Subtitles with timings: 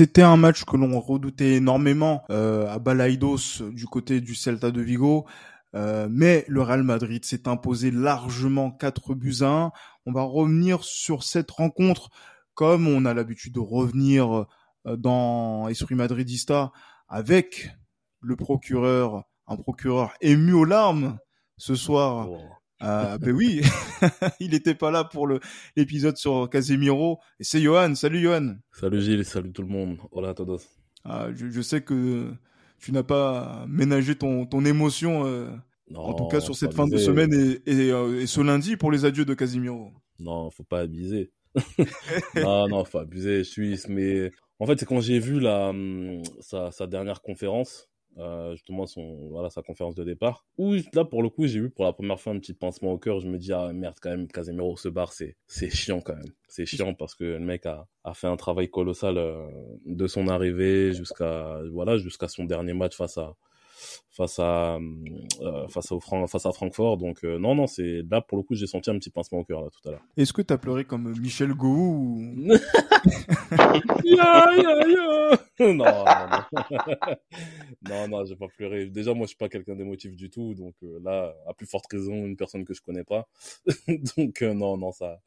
[0.00, 5.26] C'était un match que l'on redoutait énormément à Balaidos du côté du Celta de Vigo.
[5.74, 9.72] mais le Real Madrid s'est imposé largement 4 buts à 1.
[10.06, 12.08] On va revenir sur cette rencontre
[12.54, 14.46] comme on a l'habitude de revenir
[14.86, 16.72] dans Esprit Madridista
[17.06, 17.68] avec
[18.20, 21.18] le procureur, un procureur ému aux larmes
[21.58, 22.30] ce soir.
[22.30, 22.38] Oh.
[22.82, 23.60] Euh, ben oui,
[24.40, 25.28] il n'était pas là pour
[25.76, 27.20] l'épisode sur Casemiro.
[27.38, 27.94] Et c'est Johan.
[27.94, 28.56] Salut Johan.
[28.72, 29.98] Salut Gilles, salut tout le monde.
[30.10, 30.60] Hola a todos.
[31.04, 32.32] Ah, je, sais que
[32.78, 35.50] tu n'as pas ménagé ton, ton émotion, euh,
[35.94, 39.24] en tout cas sur cette fin de semaine euh, et, ce lundi pour les adieux
[39.24, 39.92] de Casemiro.
[40.18, 41.32] Non, faut pas abuser.
[42.36, 43.44] non, non, faut abuser.
[43.44, 48.52] Suisse, mais en fait, c'est quand j'ai vu la, hum, sa, sa dernière conférence, euh,
[48.52, 50.44] justement son voilà sa conférence de départ.
[50.58, 52.98] Où là pour le coup j'ai eu pour la première fois un petit pincement au
[52.98, 53.20] cœur.
[53.20, 56.32] Je me dis ah merde quand même Casemiro se barre c'est c'est chiant quand même.
[56.48, 59.46] C'est chiant parce que le mec a, a fait un travail colossal euh,
[59.86, 63.36] de son arrivée jusqu'à voilà jusqu'à son dernier match face à
[64.10, 66.98] face à euh, face au face à Francfort.
[66.98, 69.44] Donc euh, non non c'est là pour le coup j'ai senti un petit pincement au
[69.44, 70.02] cœur là tout à l'heure.
[70.16, 72.48] Est-ce que tu as pleuré comme Michel Gou ou...
[75.74, 76.04] non non
[77.82, 78.08] non.
[78.08, 80.98] Non, j'ai pas pleuré déjà moi je suis pas quelqu'un d'émotif du tout donc euh,
[81.02, 83.28] là à plus forte raison une personne que je connais pas.
[84.16, 85.20] Donc non non ça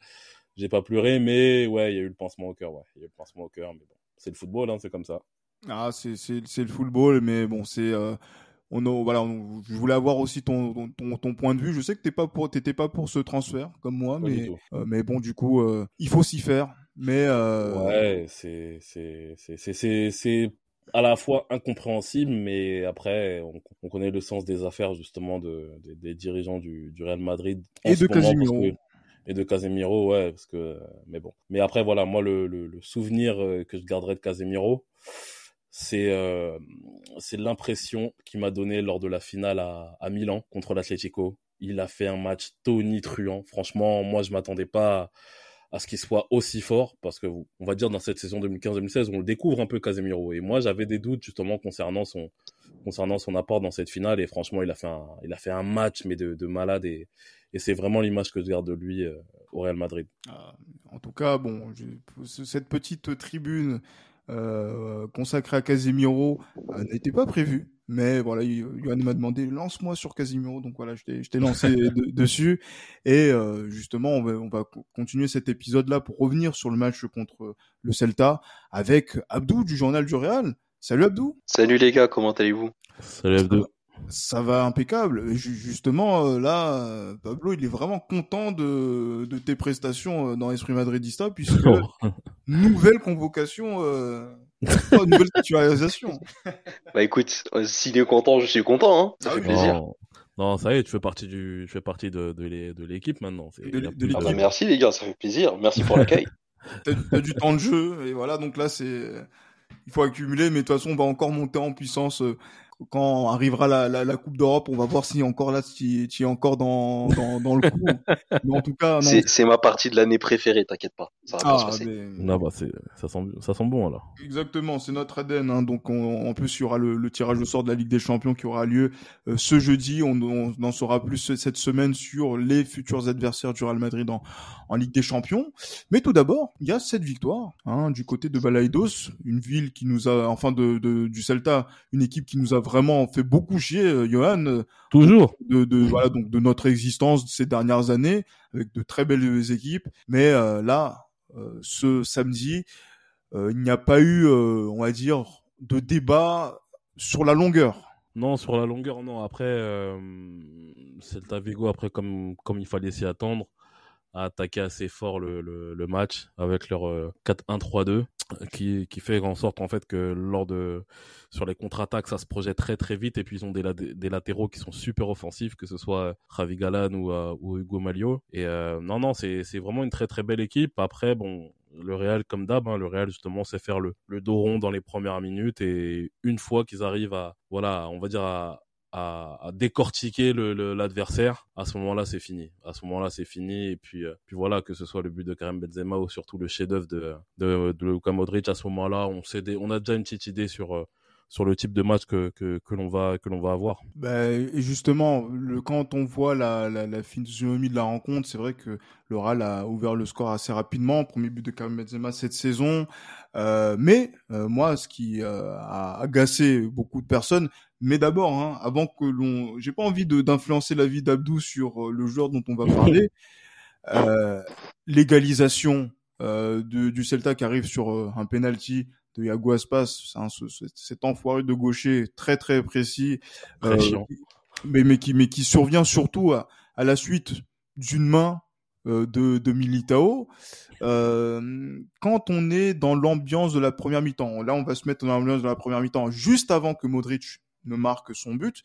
[0.55, 2.83] j'ai pas pleuré mais ouais il y a eu le pincement au cœur ouais.
[2.95, 4.89] Il y a eu le pincement au cœur mais bon c'est le football hein, c'est
[4.89, 5.21] comme ça.
[5.69, 7.93] Ah, c'est le football, mais bon, c'est
[8.73, 9.23] on voilà,
[9.67, 11.73] je voulais avoir aussi ton, ton, ton, point de vue.
[11.73, 14.83] Je sais que t'es pas pour, t'étais pas pour ce transfert comme moi, mais euh,
[14.87, 16.73] mais bon, du coup, euh, il faut s'y faire.
[16.95, 17.73] Mais euh...
[17.85, 20.51] ouais, c'est c'est c'est c'est
[20.93, 25.71] à la fois incompréhensible, mais après, on, on, connaît le sens des affaires justement de,
[25.83, 28.63] des dirigeants du, du, Real Madrid et de Casemiro.
[29.25, 30.77] Et de Casemiro, ouais, parce que
[31.07, 31.33] mais bon.
[31.49, 34.85] Mais après, voilà, moi le, le, le souvenir euh, que je garderai de Casemiro
[35.75, 36.59] c'est euh,
[37.17, 41.39] c'est l'impression qu'il m'a donné lors de la finale à, à Milan contre l'Atlético.
[41.59, 43.41] Il a fait un match tonitruant.
[43.47, 45.11] Franchement, moi, je m'attendais pas à,
[45.79, 49.19] ce qu'il soit aussi fort parce que on va dire dans cette saison 2015-2016, on
[49.19, 50.33] le découvre un peu Casemiro.
[50.33, 54.19] Et moi, j'avais des doutes justement concernant son apport dans cette finale.
[54.19, 56.85] Et franchement, il a fait un il a fait un match mais de, de malade
[56.85, 57.07] et,
[57.55, 59.15] c'est vraiment l'image que je garde de lui euh,
[59.51, 60.07] au Real Madrid.
[60.27, 60.55] Ah,
[60.91, 61.71] en tout cas, bon,
[62.25, 63.79] cette petite tribune
[64.29, 66.39] euh, consacré à Casemiro
[66.69, 67.69] euh, n'était pas prévu.
[67.87, 71.67] Mais voilà, Yohan m'a demandé lance-moi sur Casemiro, donc voilà, je t'ai lancé
[72.13, 72.61] dessus.
[73.05, 74.63] Et euh, justement, on va, on va
[74.93, 80.05] continuer cet épisode-là pour revenir sur le match contre le Celta avec Abdou du journal
[80.05, 80.55] du Real.
[80.79, 81.39] Salut Abdou.
[81.45, 82.69] Salut les gars, comment allez-vous?
[82.99, 83.65] Salut Abdou.
[84.09, 85.33] Ça va impeccable.
[85.33, 90.73] Justement, euh, là, Pablo, il est vraiment content de, de tes prestations euh, dans Esprit
[90.73, 91.79] Madridista, puisque oh.
[92.47, 94.29] nouvelle convocation, euh,
[94.91, 96.19] nouvelle titularisation.
[96.93, 99.13] Bah écoute, s'il est content, je suis content, hein.
[99.19, 99.83] ça fait plaisir.
[100.37, 103.49] Non, ça y est, tu fais partie du, tu fais partie de, de l'équipe maintenant.
[104.15, 105.57] ah bah merci les gars, ça fait plaisir.
[105.57, 106.25] Merci pour l'accueil.
[106.85, 108.85] T'as as du temps de jeu et voilà, donc là c'est,
[109.85, 112.23] il faut accumuler, mais de toute façon on va encore monter en puissance
[112.89, 116.23] quand arrivera la, la, la Coupe d'Europe, on va voir si encore là, si tu
[116.23, 117.85] es encore dans, dans, dans, le coup.
[118.43, 121.11] mais en tout cas, c'est ma partie de l'année préférée, t'inquiète pas.
[121.25, 121.85] Ça va ah, se passer.
[122.17, 124.13] Non, bah, ça sent, ça sent bon alors.
[124.23, 125.49] Exactement, c'est notre ADN.
[125.49, 127.87] Hein, donc en plus, il y aura le, le, tirage au sort de la Ligue
[127.87, 128.91] des Champions qui aura lieu
[129.27, 130.03] euh, ce jeudi.
[130.03, 134.21] On, on, en saura plus cette semaine sur les futurs adversaires du Real Madrid en,
[134.69, 135.51] en Ligue des Champions.
[135.91, 139.71] Mais tout d'abord, il y a cette victoire hein, du côté de Balaidos, une ville
[139.71, 143.23] qui nous a, enfin de, de, du Celta, une équipe qui nous a vraiment fait
[143.23, 144.45] beaucoup chier, euh, Johan.
[144.45, 145.35] Euh, Toujours.
[145.49, 149.87] De, de, voilà, donc de notre existence ces dernières années, avec de très belles équipes.
[150.07, 151.07] Mais euh, là,
[151.61, 152.63] ce samedi,
[153.33, 155.25] il n'y a pas eu, on va dire,
[155.59, 156.59] de débat
[156.95, 157.93] sur la longueur.
[158.15, 159.23] Non, sur la longueur, non.
[159.23, 159.97] Après, euh,
[160.99, 163.47] Celta Vigo, après, comme, comme il fallait s'y attendre,
[164.13, 166.81] a attaqué assez fort le, le, le match avec leur
[167.25, 168.05] 4-1-3-2 euh,
[168.51, 170.83] qui, fait en sorte en fait que lors de
[171.29, 174.47] sur les contre-attaques ça se projette très très vite et puis ils ont des, latéraux
[174.47, 178.45] qui sont super offensifs que ce soit Javi Galan ou, euh, ou Hugo Malio et
[178.45, 180.73] euh, non non c'est c'est vraiment une très très belle équipe.
[180.77, 184.59] Après bon le Real comme d'hab hein, le Real justement sait faire le, dos rond
[184.59, 187.17] dans les premières minutes et une fois qu'ils arrivent
[187.49, 188.62] voilà on va dire à,
[188.93, 192.51] à, décortiquer l'adversaire, à ce moment-là, c'est fini.
[192.63, 193.71] À ce moment-là, c'est fini.
[193.71, 196.37] Et puis, euh, puis voilà, que ce soit le but de Karim Benzema ou surtout
[196.37, 199.95] le chef-d'œuvre de, de, de Luka Modric, à ce moment-là, on, sait on a déjà
[199.95, 200.85] une petite idée sur, euh,
[201.27, 203.81] sur le type de match que que, que l'on va que l'on va avoir.
[203.95, 208.37] Bah, et justement, le, quand on voit la, la, la physionomie de la rencontre, c'est
[208.37, 211.03] vrai que le Real a ouvert le score assez rapidement.
[211.03, 212.85] Premier but de Karim Benzema cette saison.
[213.35, 217.49] Euh, mais euh, moi, ce qui euh, a agacé beaucoup de personnes,
[217.83, 222.07] mais d'abord, hein, avant que l'on, j'ai pas envie d'influencer la vie d'Abdou sur le
[222.07, 223.09] joueur dont on va parler.
[224.87, 230.27] L'égalisation de, du Celta qui arrive sur un penalty de Yago Aspas, hein,
[230.73, 233.19] cet enfoiré de gaucher très très précis,
[233.61, 233.77] Très
[234.65, 237.33] mais mais qui mais qui survient surtout à, à la suite
[237.75, 238.41] d'une main
[238.87, 240.27] euh, de, de Militao.
[240.81, 245.05] Euh, quand on est dans l'ambiance de la première mi-temps, là on va se mettre
[245.05, 248.63] dans l'ambiance de la première mi-temps, juste avant que Modric ne marque son but.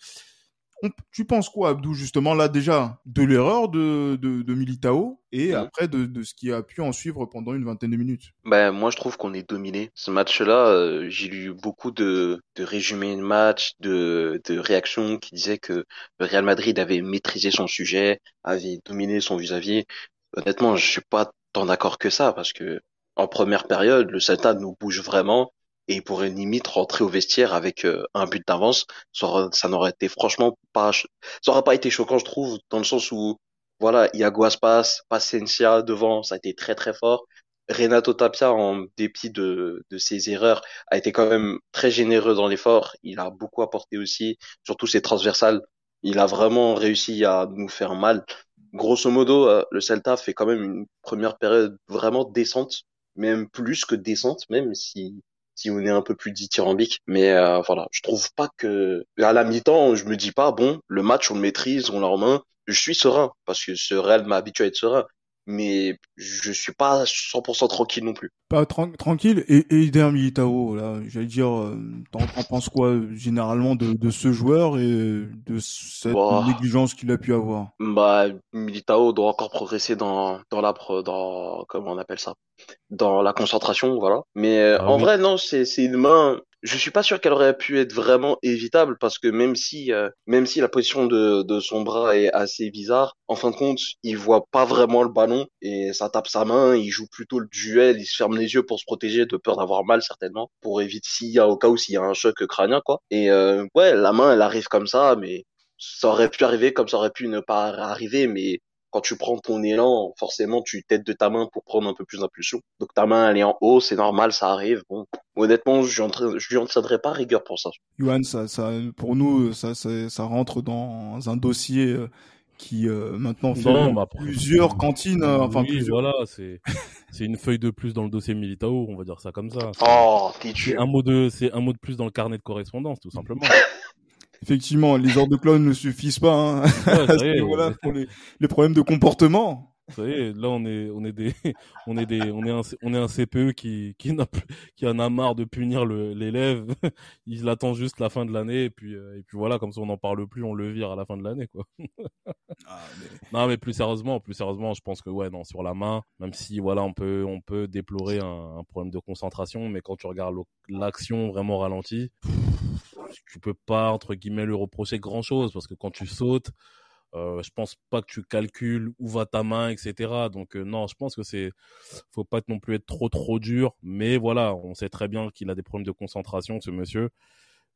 [0.82, 5.52] On, tu penses quoi, Abdou, justement, là déjà, de l'erreur de, de, de, Militao et
[5.52, 5.62] Mhm.
[5.62, 8.32] après de, de ce qui a pu en suivre pendant une vingtaine de minutes?
[8.44, 9.90] Ben, moi, je trouve qu'on est dominé.
[9.94, 15.34] Ce match-là, euh, j'ai lu beaucoup de, de résumés de match, de, de réactions qui
[15.34, 15.84] disaient que
[16.18, 19.84] le Real Madrid avait maîtrisé son sujet, avait dominé son vis-à-vis.
[20.36, 22.80] Honnêtement, je suis pas tant d'accord que ça parce que
[23.16, 25.52] en première période, le Celta nous bouge vraiment
[25.88, 28.86] et il pourrait limite rentrer au vestiaire avec euh, un but d'avance.
[29.12, 32.84] Ça, ça n'aurait été franchement pas, ça aurait pas été choquant, je trouve, dans le
[32.84, 33.38] sens où
[33.80, 37.26] voilà, Iago Aspas, Paciencia devant, ça a été très très fort.
[37.68, 42.48] Renato Tapia, en dépit de, de ses erreurs, a été quand même très généreux dans
[42.48, 42.94] l'effort.
[43.02, 45.60] Il a beaucoup apporté aussi, surtout ses transversales.
[46.02, 48.24] Il a vraiment réussi à nous faire mal.
[48.72, 52.82] Grosso modo, euh, le Celta fait quand même une première période vraiment décente,
[53.16, 55.22] même plus que décente, même si
[55.58, 57.00] si on est un peu plus dithyrambique.
[57.06, 60.80] Mais euh, voilà, je trouve pas que à la mi-temps, je me dis pas bon,
[60.86, 62.42] le match on le maîtrise, on l'a en main.
[62.66, 65.06] Je suis serein parce que ce Real m'a habitué à être serein,
[65.48, 68.30] mais je suis pas 100% tranquille non plus.
[68.48, 69.44] Pas tran- tranquille.
[69.48, 71.78] Et, et Eder Militao, là, j'allais dire, euh,
[72.10, 76.40] t'en penses quoi généralement de, de ce joueur et de cette Bah.
[76.44, 77.72] négligence qu'il a pu avoir?
[77.80, 80.74] Bah, Militao doit encore progresser dans dans la
[81.04, 82.34] dans comment on appelle ça,
[82.90, 84.22] dans la concentration, voilà.
[84.34, 84.98] Mais euh, Ah en oui.
[84.98, 86.40] vrai, non, c'est c'est une main.
[86.62, 90.10] Je suis pas sûr qu'elle aurait pu être vraiment évitable parce que même si euh,
[90.26, 93.78] même si la position de de son bras est assez bizarre, en fin de compte,
[94.02, 96.74] il voit pas vraiment le ballon et ça tape sa main.
[96.74, 99.56] Il joue plutôt le duel, il se ferme les yeux pour se protéger de peur
[99.56, 102.14] d'avoir mal certainement, pour éviter s'il y a au cas où s'il y a un
[102.14, 103.00] choc crânien quoi.
[103.10, 105.44] Et euh, ouais, la main elle arrive comme ça, mais
[105.78, 109.38] ça aurait pu arriver comme ça aurait pu ne pas arriver, mais quand tu prends
[109.38, 112.60] ton élan, forcément, tu t'aides de ta main pour prendre un peu plus d'impulsion.
[112.80, 114.82] Donc ta main, elle est en haut, c'est normal, ça arrive.
[114.88, 115.06] Bon,
[115.36, 116.02] honnêtement, je
[116.50, 117.70] lui en tiendrai pas rigueur pour ça.
[117.98, 122.08] Johan, ça, ça, pour nous, ça, ça, ça rentre dans un dossier euh,
[122.58, 126.00] qui euh, maintenant fait Non, plusieurs cantines, euh, enfin oui, plusieurs.
[126.00, 126.60] voilà, c'est
[127.10, 129.70] c'est une feuille de plus dans le dossier Militao, on va dire ça comme ça.
[129.86, 132.42] Oh, t'es C'est un mot de c'est un mot de plus dans le carnet de
[132.42, 133.42] correspondance, tout simplement.
[134.42, 138.06] Effectivement, les heures de clone ne suffisent pas hein, Ouais, ça y est, pour les,
[138.40, 139.74] les problèmes de comportement.
[139.88, 141.32] Vous savez, là on est on est des
[141.86, 144.42] on est des on est un on est un CPE qui qui n'a plus
[144.76, 146.66] qui en a marre de punir l'élève.
[147.26, 149.80] Il attend juste la fin de l'année et puis euh, et puis voilà comme ça
[149.80, 151.64] on n'en parle plus, on le vire à la fin de l'année quoi.
[152.66, 152.80] Ah,
[153.32, 156.34] Non mais plus sérieusement, plus sérieusement, je pense que ouais non sur la main, même
[156.34, 160.06] si voilà on peut on peut déplorer un, un problème de concentration, mais quand tu
[160.06, 160.36] regardes
[160.68, 162.10] l'action vraiment ralentie,
[163.26, 166.50] tu peux pas entre guillemets lui reprocher grand chose parce que quand tu sautes,
[167.14, 170.28] euh, je pense pas que tu calcules où va ta main, etc.
[170.30, 171.50] Donc euh, non, je pense que c'est
[172.12, 175.48] faut pas non plus être trop trop dur, mais voilà, on sait très bien qu'il
[175.50, 177.10] a des problèmes de concentration ce monsieur.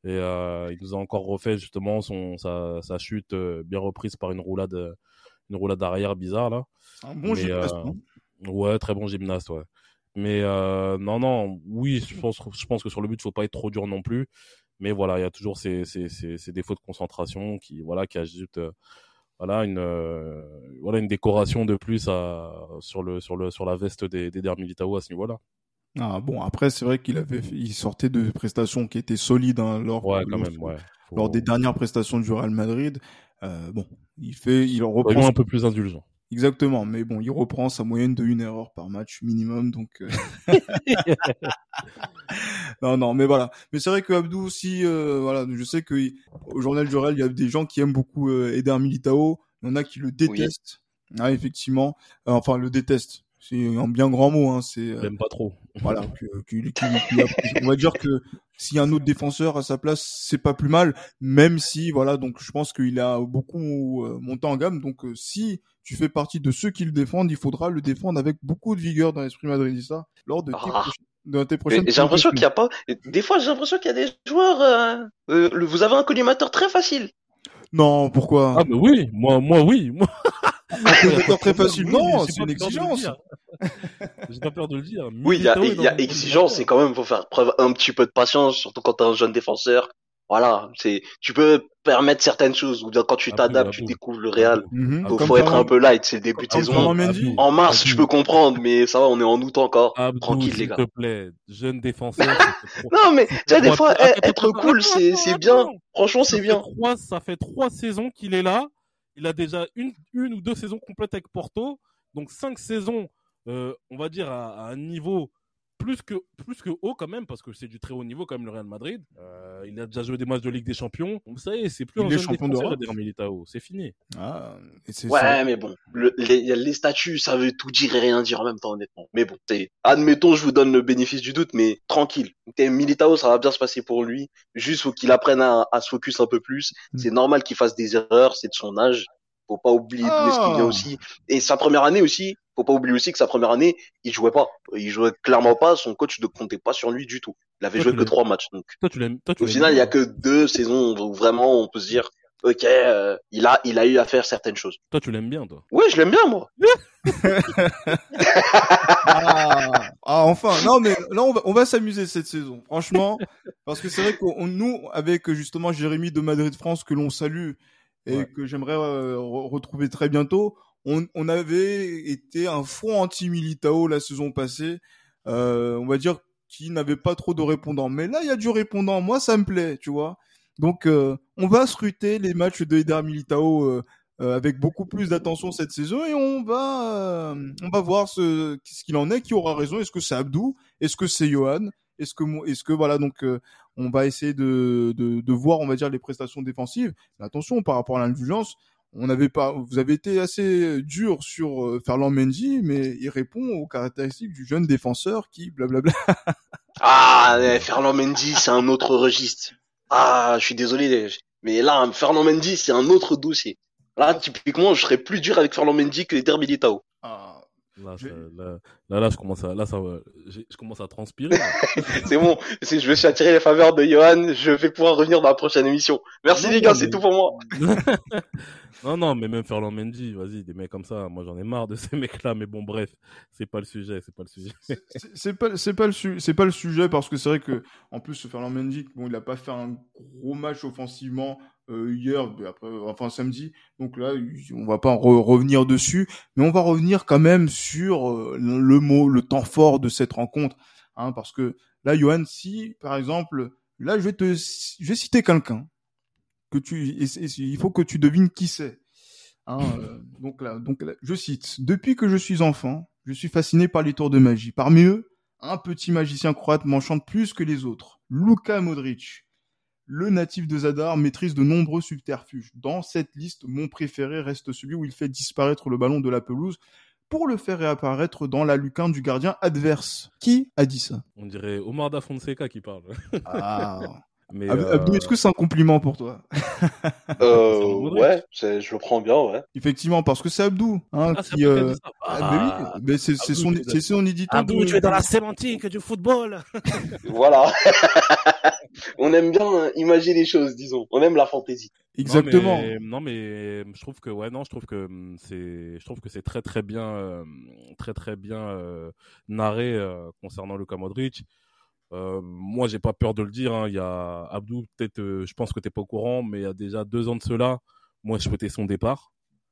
[0.05, 4.17] Et euh, il nous a encore refait justement son sa, sa chute euh, bien reprise
[4.17, 4.75] par une roulade
[5.49, 6.63] une roulade arrière bizarre là.
[7.03, 7.97] Un bon Mais, gymnaste, non
[8.47, 9.63] Ouais, très bon gymnaste, ouais.
[10.15, 13.51] Mais non, non, oui, je pense, je pense que sur le but, faut pas être
[13.51, 14.27] trop dur non plus.
[14.83, 18.05] Mais voilà, il y a toujours ces, ces, ces, ces défauts de concentration qui, voilà,
[18.05, 18.71] qui ajoutent, euh,
[19.39, 20.41] voilà, une, euh,
[20.81, 24.41] voilà, une décoration de plus à, sur le, sur le, sur la veste des, des
[24.57, 25.37] Militao à ce niveau-là.
[25.97, 29.61] Ah, bon, après, c'est vrai qu'il avait, fait- il sortait de prestations qui étaient solides
[29.61, 30.75] hein, lors, Ouais, quand lors, même, ouais.
[31.07, 32.99] Faut- lors des dernières prestations du Real Madrid.
[33.43, 33.87] Euh, bon,
[34.17, 36.05] il fait, il en reprend un peu plus indulgents.
[36.33, 39.89] Exactement, mais bon, il reprend sa moyenne de une erreur par match minimum, donc.
[40.01, 40.09] euh,
[42.81, 43.51] non, non, mais voilà.
[43.71, 45.95] Mais c'est vrai que Abdou aussi, euh, voilà, je sais que
[46.47, 49.39] au journal du Real, il y a des gens qui aiment beaucoup euh, Eder Militao,
[49.61, 50.81] il y en a qui le détestent.
[51.19, 51.95] Ah, effectivement,
[52.27, 53.23] Euh, enfin le détestent.
[53.39, 54.61] C'est un bien grand mot, hein.
[54.61, 55.53] C'est euh, J'aime pas trop.
[55.81, 56.01] voilà,
[57.21, 57.25] a-
[57.61, 58.21] on va dire que
[58.57, 61.91] s'il y a un autre défenseur à sa place, c'est pas plus mal, même si,
[61.91, 65.95] voilà, donc je pense qu'il a beaucoup euh, monté en gamme, donc euh, si tu
[65.95, 69.11] fais partie de ceux qui le défendent, il faudra le défendre avec beaucoup de vigueur
[69.13, 70.69] dans l'esprit madridista lors de tes Ah.
[70.69, 70.93] prochaines-
[71.25, 71.83] dans tes prochaines.
[71.87, 72.67] J'ai l'impression qu'il y a pas.
[73.05, 74.61] Des fois, j'ai l'impression qu'il y a des joueurs.
[74.61, 74.97] Euh,
[75.29, 77.11] euh, vous avez un collimateur très facile.
[77.71, 78.55] Non, pourquoi?
[78.59, 79.89] Ah mais oui, moi, moi oui.
[79.91, 80.07] Moi...
[81.29, 81.89] Un très facile.
[81.89, 83.07] Non, c'est une exigence.
[84.29, 85.09] J'ai pas peur de le dire.
[85.23, 87.91] Oui, il y a, y a exigence, c'est quand même faut faire preuve un petit
[87.91, 89.89] peu de patience, surtout quand t'es un jeune défenseur.
[90.29, 94.63] Voilà, c'est tu peux permettre certaines choses ou quand tu t'adaptes, tu découvres le Real.
[94.71, 96.95] Il faut, être un peu light, c'est le début de saison.
[97.37, 99.93] En mars, je peux comprendre, mais ça va, on est en août encore.
[100.21, 100.75] Tranquille les gars.
[100.77, 102.25] S'il te plaît, jeune défenseur.
[102.91, 105.67] non mais tu sais des fois être cool, c'est c'est bien.
[105.93, 106.63] Franchement, c'est bien.
[106.95, 108.67] Ça fait trois saisons qu'il est là.
[109.15, 111.79] Il a déjà une ou deux saisons complètes avec Porto,
[112.13, 113.09] donc cinq saisons,
[113.47, 115.31] euh, on va dire à un niveau
[115.83, 118.37] plus que, plus que haut quand même, parce que c'est du très haut niveau quand
[118.37, 119.01] même le Real Madrid.
[119.19, 121.21] Euh, il a déjà joué des matchs de Ligue des Champions.
[121.25, 122.79] Vous savez, c'est plus il un champion d'Europe.
[122.95, 123.93] Militao, c'est fini.
[124.17, 124.55] Ah,
[125.05, 125.75] ouais, mais bon,
[126.17, 129.09] les, les, statuts, ça veut tout dire et rien dire en même temps, honnêtement.
[129.13, 129.37] Mais bon,
[129.83, 132.31] admettons, je vous donne le bénéfice du doute, mais tranquille.
[132.59, 134.29] Militao, ça va bien se passer pour lui.
[134.55, 136.73] Juste faut qu'il apprenne à, à, se focus un peu plus.
[136.93, 136.97] Mm.
[136.97, 139.05] C'est normal qu'il fasse des erreurs, c'est de son âge
[139.47, 140.29] faut pas oublier ah.
[140.33, 140.97] ce qu'il vient aussi.
[141.27, 144.31] Et sa première année aussi, faut pas oublier aussi que sa première année, il jouait
[144.31, 144.47] pas.
[144.75, 145.75] Il jouait clairement pas.
[145.75, 147.35] Son coach ne comptait pas sur lui du tout.
[147.61, 148.47] Il avait joué que trois matchs.
[148.51, 149.19] Donc, toi, tu l'aimes.
[149.39, 152.09] Au final, il y a que deux saisons où vraiment on peut se dire,
[152.43, 154.77] ok, euh, il a, il a eu à faire certaines choses.
[154.91, 155.63] Toi, tu l'aimes bien, toi.
[155.71, 156.49] Oui, je l'aime bien, moi.
[159.05, 159.71] ah,
[160.05, 163.17] ah, enfin, non, mais là, on va, on va s'amuser cette saison, franchement,
[163.65, 167.53] parce que c'est vrai que nous, avec justement Jérémy de Madrid France, que l'on salue
[168.05, 173.99] et que j'aimerais euh, retrouver très bientôt, on, on, avait été un front anti-Militao la
[173.99, 174.79] saison passée,
[175.27, 176.19] euh, on va dire
[176.53, 177.89] qui n'avait pas trop de répondants.
[177.89, 179.01] Mais là, il y a du répondant.
[179.01, 180.17] Moi, ça me plaît, tu vois.
[180.59, 183.83] Donc, euh, on va scruter les matchs de Eder Militao euh,
[184.21, 188.83] euh, avec beaucoup plus d'attention cette saison et on va, on va voir ce, ce
[188.83, 189.79] qu'il en est, qui aura raison.
[189.79, 190.55] Est-ce que c'est Abdou?
[190.79, 191.69] Est-ce que c'est Johan?
[191.97, 193.25] Est-ce que, est-ce que voilà, donc
[193.77, 196.93] on va essayer de, de, voir, on va dire, les prestations défensives.
[197.19, 198.55] Attention, par rapport à l'indulgence,
[198.95, 203.43] on n'avait pas, vous avez été assez dur sur euh, Ferland Mendy, mais il répond
[203.55, 205.93] aux caractéristiques du jeune défenseur qui blablabla.
[206.81, 209.53] ah, Ferland Mendy, c'est un autre registre.
[209.89, 211.09] Ah, je suis désolé,
[211.41, 213.57] mais là, Ferland Mendy, c'est un autre dossier.
[213.97, 216.83] Là, typiquement, je serais plus dur avec Ferland Mendy que les Militao.
[217.81, 217.95] Là,
[218.89, 219.77] là, là, je commence à, là, ça,
[220.27, 221.35] je commence à transpirer.
[222.05, 222.37] c'est bon.
[222.61, 225.65] Si je vais attirer les faveurs de Johan, je vais pouvoir revenir dans la prochaine
[225.65, 225.99] émission.
[226.23, 227.31] Merci les gars, c'est tout pour moi.
[228.83, 231.67] non, non, mais même Ferland Mendy, vas-y, des mecs comme ça, moi j'en ai marre
[231.67, 232.93] de ces mecs-là, mais bon, bref,
[233.31, 234.53] c'est pas le sujet, c'est pas le sujet.
[235.15, 237.99] c'est pas, c'est pas le c'est pas le sujet parce que c'est vrai que, en
[237.99, 239.77] plus, ce Ferland Mendy, bon, il a pas fait un
[240.21, 241.39] gros match offensivement
[241.69, 243.53] euh, hier, après, enfin samedi.
[243.79, 244.13] Donc là,
[244.53, 249.09] on va pas revenir dessus, mais on va revenir quand même sur euh, le mot,
[249.09, 250.57] le temps fort de cette rencontre,
[250.95, 255.23] hein, parce que là, Johan, si par exemple, là, je vais te, je vais citer
[255.23, 255.67] quelqu'un
[256.51, 258.79] que tu, il faut que tu devines qui c'est.
[259.45, 261.61] Hein, euh, donc là, donc là, je cite.
[261.61, 264.51] Depuis que je suis enfant, je suis fasciné par les tours de magie.
[264.51, 268.01] Parmi eux, un petit magicien croate m'enchante plus que les autres.
[268.09, 269.25] Luka Modric.
[269.85, 272.51] Le natif de Zadar maîtrise de nombreux subterfuges.
[272.55, 276.21] Dans cette liste, mon préféré reste celui où il fait disparaître le ballon de la
[276.21, 276.57] pelouse
[277.09, 280.09] pour le faire réapparaître dans la lucarne du gardien adverse.
[280.19, 280.51] Qui?
[280.57, 282.83] A dit ça On dirait Omar da Fonseca qui parle.
[283.25, 283.81] Ah.
[284.33, 286.21] Mais Abdou, est-ce que c'est un compliment pour toi?
[287.21, 289.43] Euh, Ouais, je le prends bien, ouais.
[289.55, 291.45] Effectivement, parce que c'est Abdou, hein, ah, qui.
[291.45, 291.73] Euh...
[292.01, 294.39] Ah, ah, oui, mais c'est son, c'est son éditeur.
[294.39, 296.41] Abdou, tu es dans la sémantique du football.
[297.03, 297.51] voilà.
[298.97, 300.87] On aime bien imaginer les choses, disons.
[300.91, 301.71] On aime la fantaisie.
[301.97, 302.61] Exactement.
[302.81, 306.09] Non mais, je trouve que ouais non je trouve que hum, c'est je trouve que
[306.09, 307.23] c'est très très bien euh,
[307.77, 308.91] très très bien euh,
[309.27, 311.23] narré euh, concernant Luka Modric.
[311.93, 313.53] Euh, moi, j'ai pas peur de le dire.
[313.53, 313.67] Hein.
[313.67, 316.43] Il y a Abdou, peut-être, euh, je pense que t'es pas au courant, mais il
[316.43, 317.59] y a déjà deux ans de cela,
[318.03, 319.11] moi, je souhaitais son départ.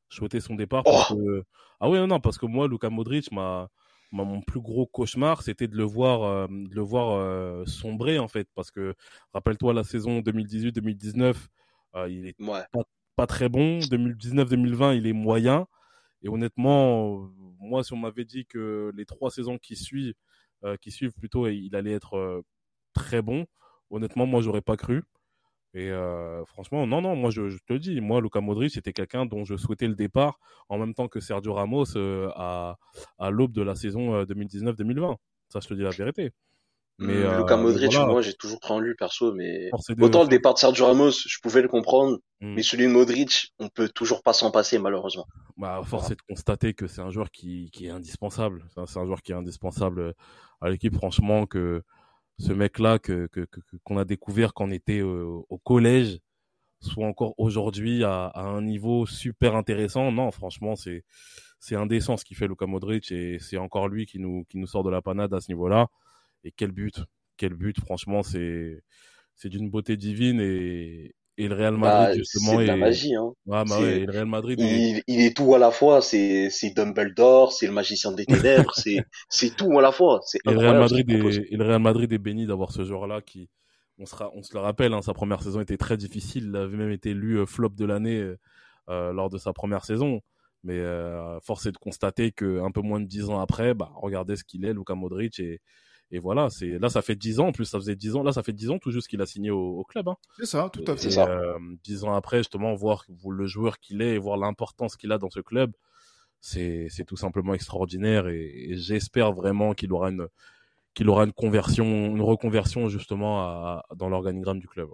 [0.09, 1.43] Je souhaitais son départ parce oh que
[1.79, 3.69] ah oui, non, non, parce que moi, Luka Modric, ma,
[4.11, 8.27] mon plus gros cauchemar, c'était de le voir, euh, de le voir euh, sombrer en
[8.27, 8.93] fait, parce que
[9.33, 11.35] rappelle-toi la saison 2018-2019,
[12.09, 12.67] il est pas,
[13.15, 13.79] pas, très bon.
[13.79, 15.67] 2019-2020, il est moyen.
[16.23, 17.29] Et honnêtement,
[17.59, 20.13] moi, si on m'avait dit que les trois saisons qui suivent
[20.81, 22.41] qui suivent plutôt et il allait être euh,
[22.93, 23.45] très bon.
[23.89, 25.03] Honnêtement, moi, j'aurais pas cru.
[25.73, 29.25] Et euh, franchement, non, non, moi je, te le dis, moi, Luka Modric, c'était quelqu'un
[29.25, 30.37] dont je souhaitais le départ
[30.67, 32.77] en même temps que Sergio Ramos à,
[33.17, 35.15] à l'aube de la saison 2019-2020.
[35.47, 36.31] Ça, je te dis la vérité.
[37.01, 40.53] Mais euh, Luka Modric, moi j'ai toujours cru en lui perso, mais autant le départ
[40.53, 42.53] de Sergio Ramos, je pouvais le comprendre, hmm.
[42.53, 45.25] mais celui de Modric, on peut toujours pas s'en passer malheureusement.
[45.57, 48.65] Bah, force est de constater que c'est un joueur qui, qui est indispensable.
[48.87, 50.13] C'est un joueur qui est indispensable
[50.61, 50.95] à l'équipe.
[50.95, 51.81] Franchement, que
[52.37, 53.27] ce mec-là que
[53.83, 56.19] qu'on a découvert quand on était au, collège
[56.81, 60.11] soit encore aujourd'hui à, à, un niveau super intéressant.
[60.11, 61.03] Non, franchement, c'est
[61.59, 64.67] c'est indécent ce qu'il fait Luka Modric et c'est encore lui qui nous qui nous
[64.67, 65.87] sort de la panade à ce niveau-là.
[66.43, 66.99] Et quel but,
[67.37, 68.81] quel but, franchement, c'est
[69.35, 73.15] c'est d'une beauté divine et, et le Real Madrid bah, justement c'est de la magie
[73.15, 73.31] hein.
[73.45, 76.71] Ouais, bah ouais, le Real Madrid il, il, est tout à la fois c'est c'est
[76.75, 80.57] Dumbledore c'est le magicien des ténèbres c'est c'est tout à la fois c'est et le
[80.57, 83.49] Real Madrid est, et le Real Madrid est béni d'avoir ce joueur là qui
[83.97, 86.77] on sera on se le rappelle hein, sa première saison était très difficile il avait
[86.77, 88.37] même été élu euh, flop de l'année euh,
[88.89, 90.21] euh, lors de sa première saison
[90.63, 93.91] mais euh, force est de constater que un peu moins de dix ans après bah
[93.95, 95.61] regardez ce qu'il est Luka Modric et
[96.11, 97.47] et voilà, c'est là ça fait dix ans.
[97.47, 98.23] En plus, ça faisait dix ans.
[98.23, 100.09] Là, ça fait dix ans tout juste qu'il a signé au, club.
[100.09, 100.17] Hein.
[100.37, 101.09] C'est ça, tout à fait.
[101.09, 101.27] ça.
[101.27, 105.17] Euh, dix ans après, justement, voir le joueur qu'il est et voir l'importance qu'il a
[105.17, 105.71] dans ce club,
[106.41, 108.27] c'est c'est tout simplement extraordinaire.
[108.27, 110.27] Et, j'espère vraiment qu'il aura une
[110.93, 114.89] qu'il aura une conversion, une reconversion justement à, dans l'organigramme du club.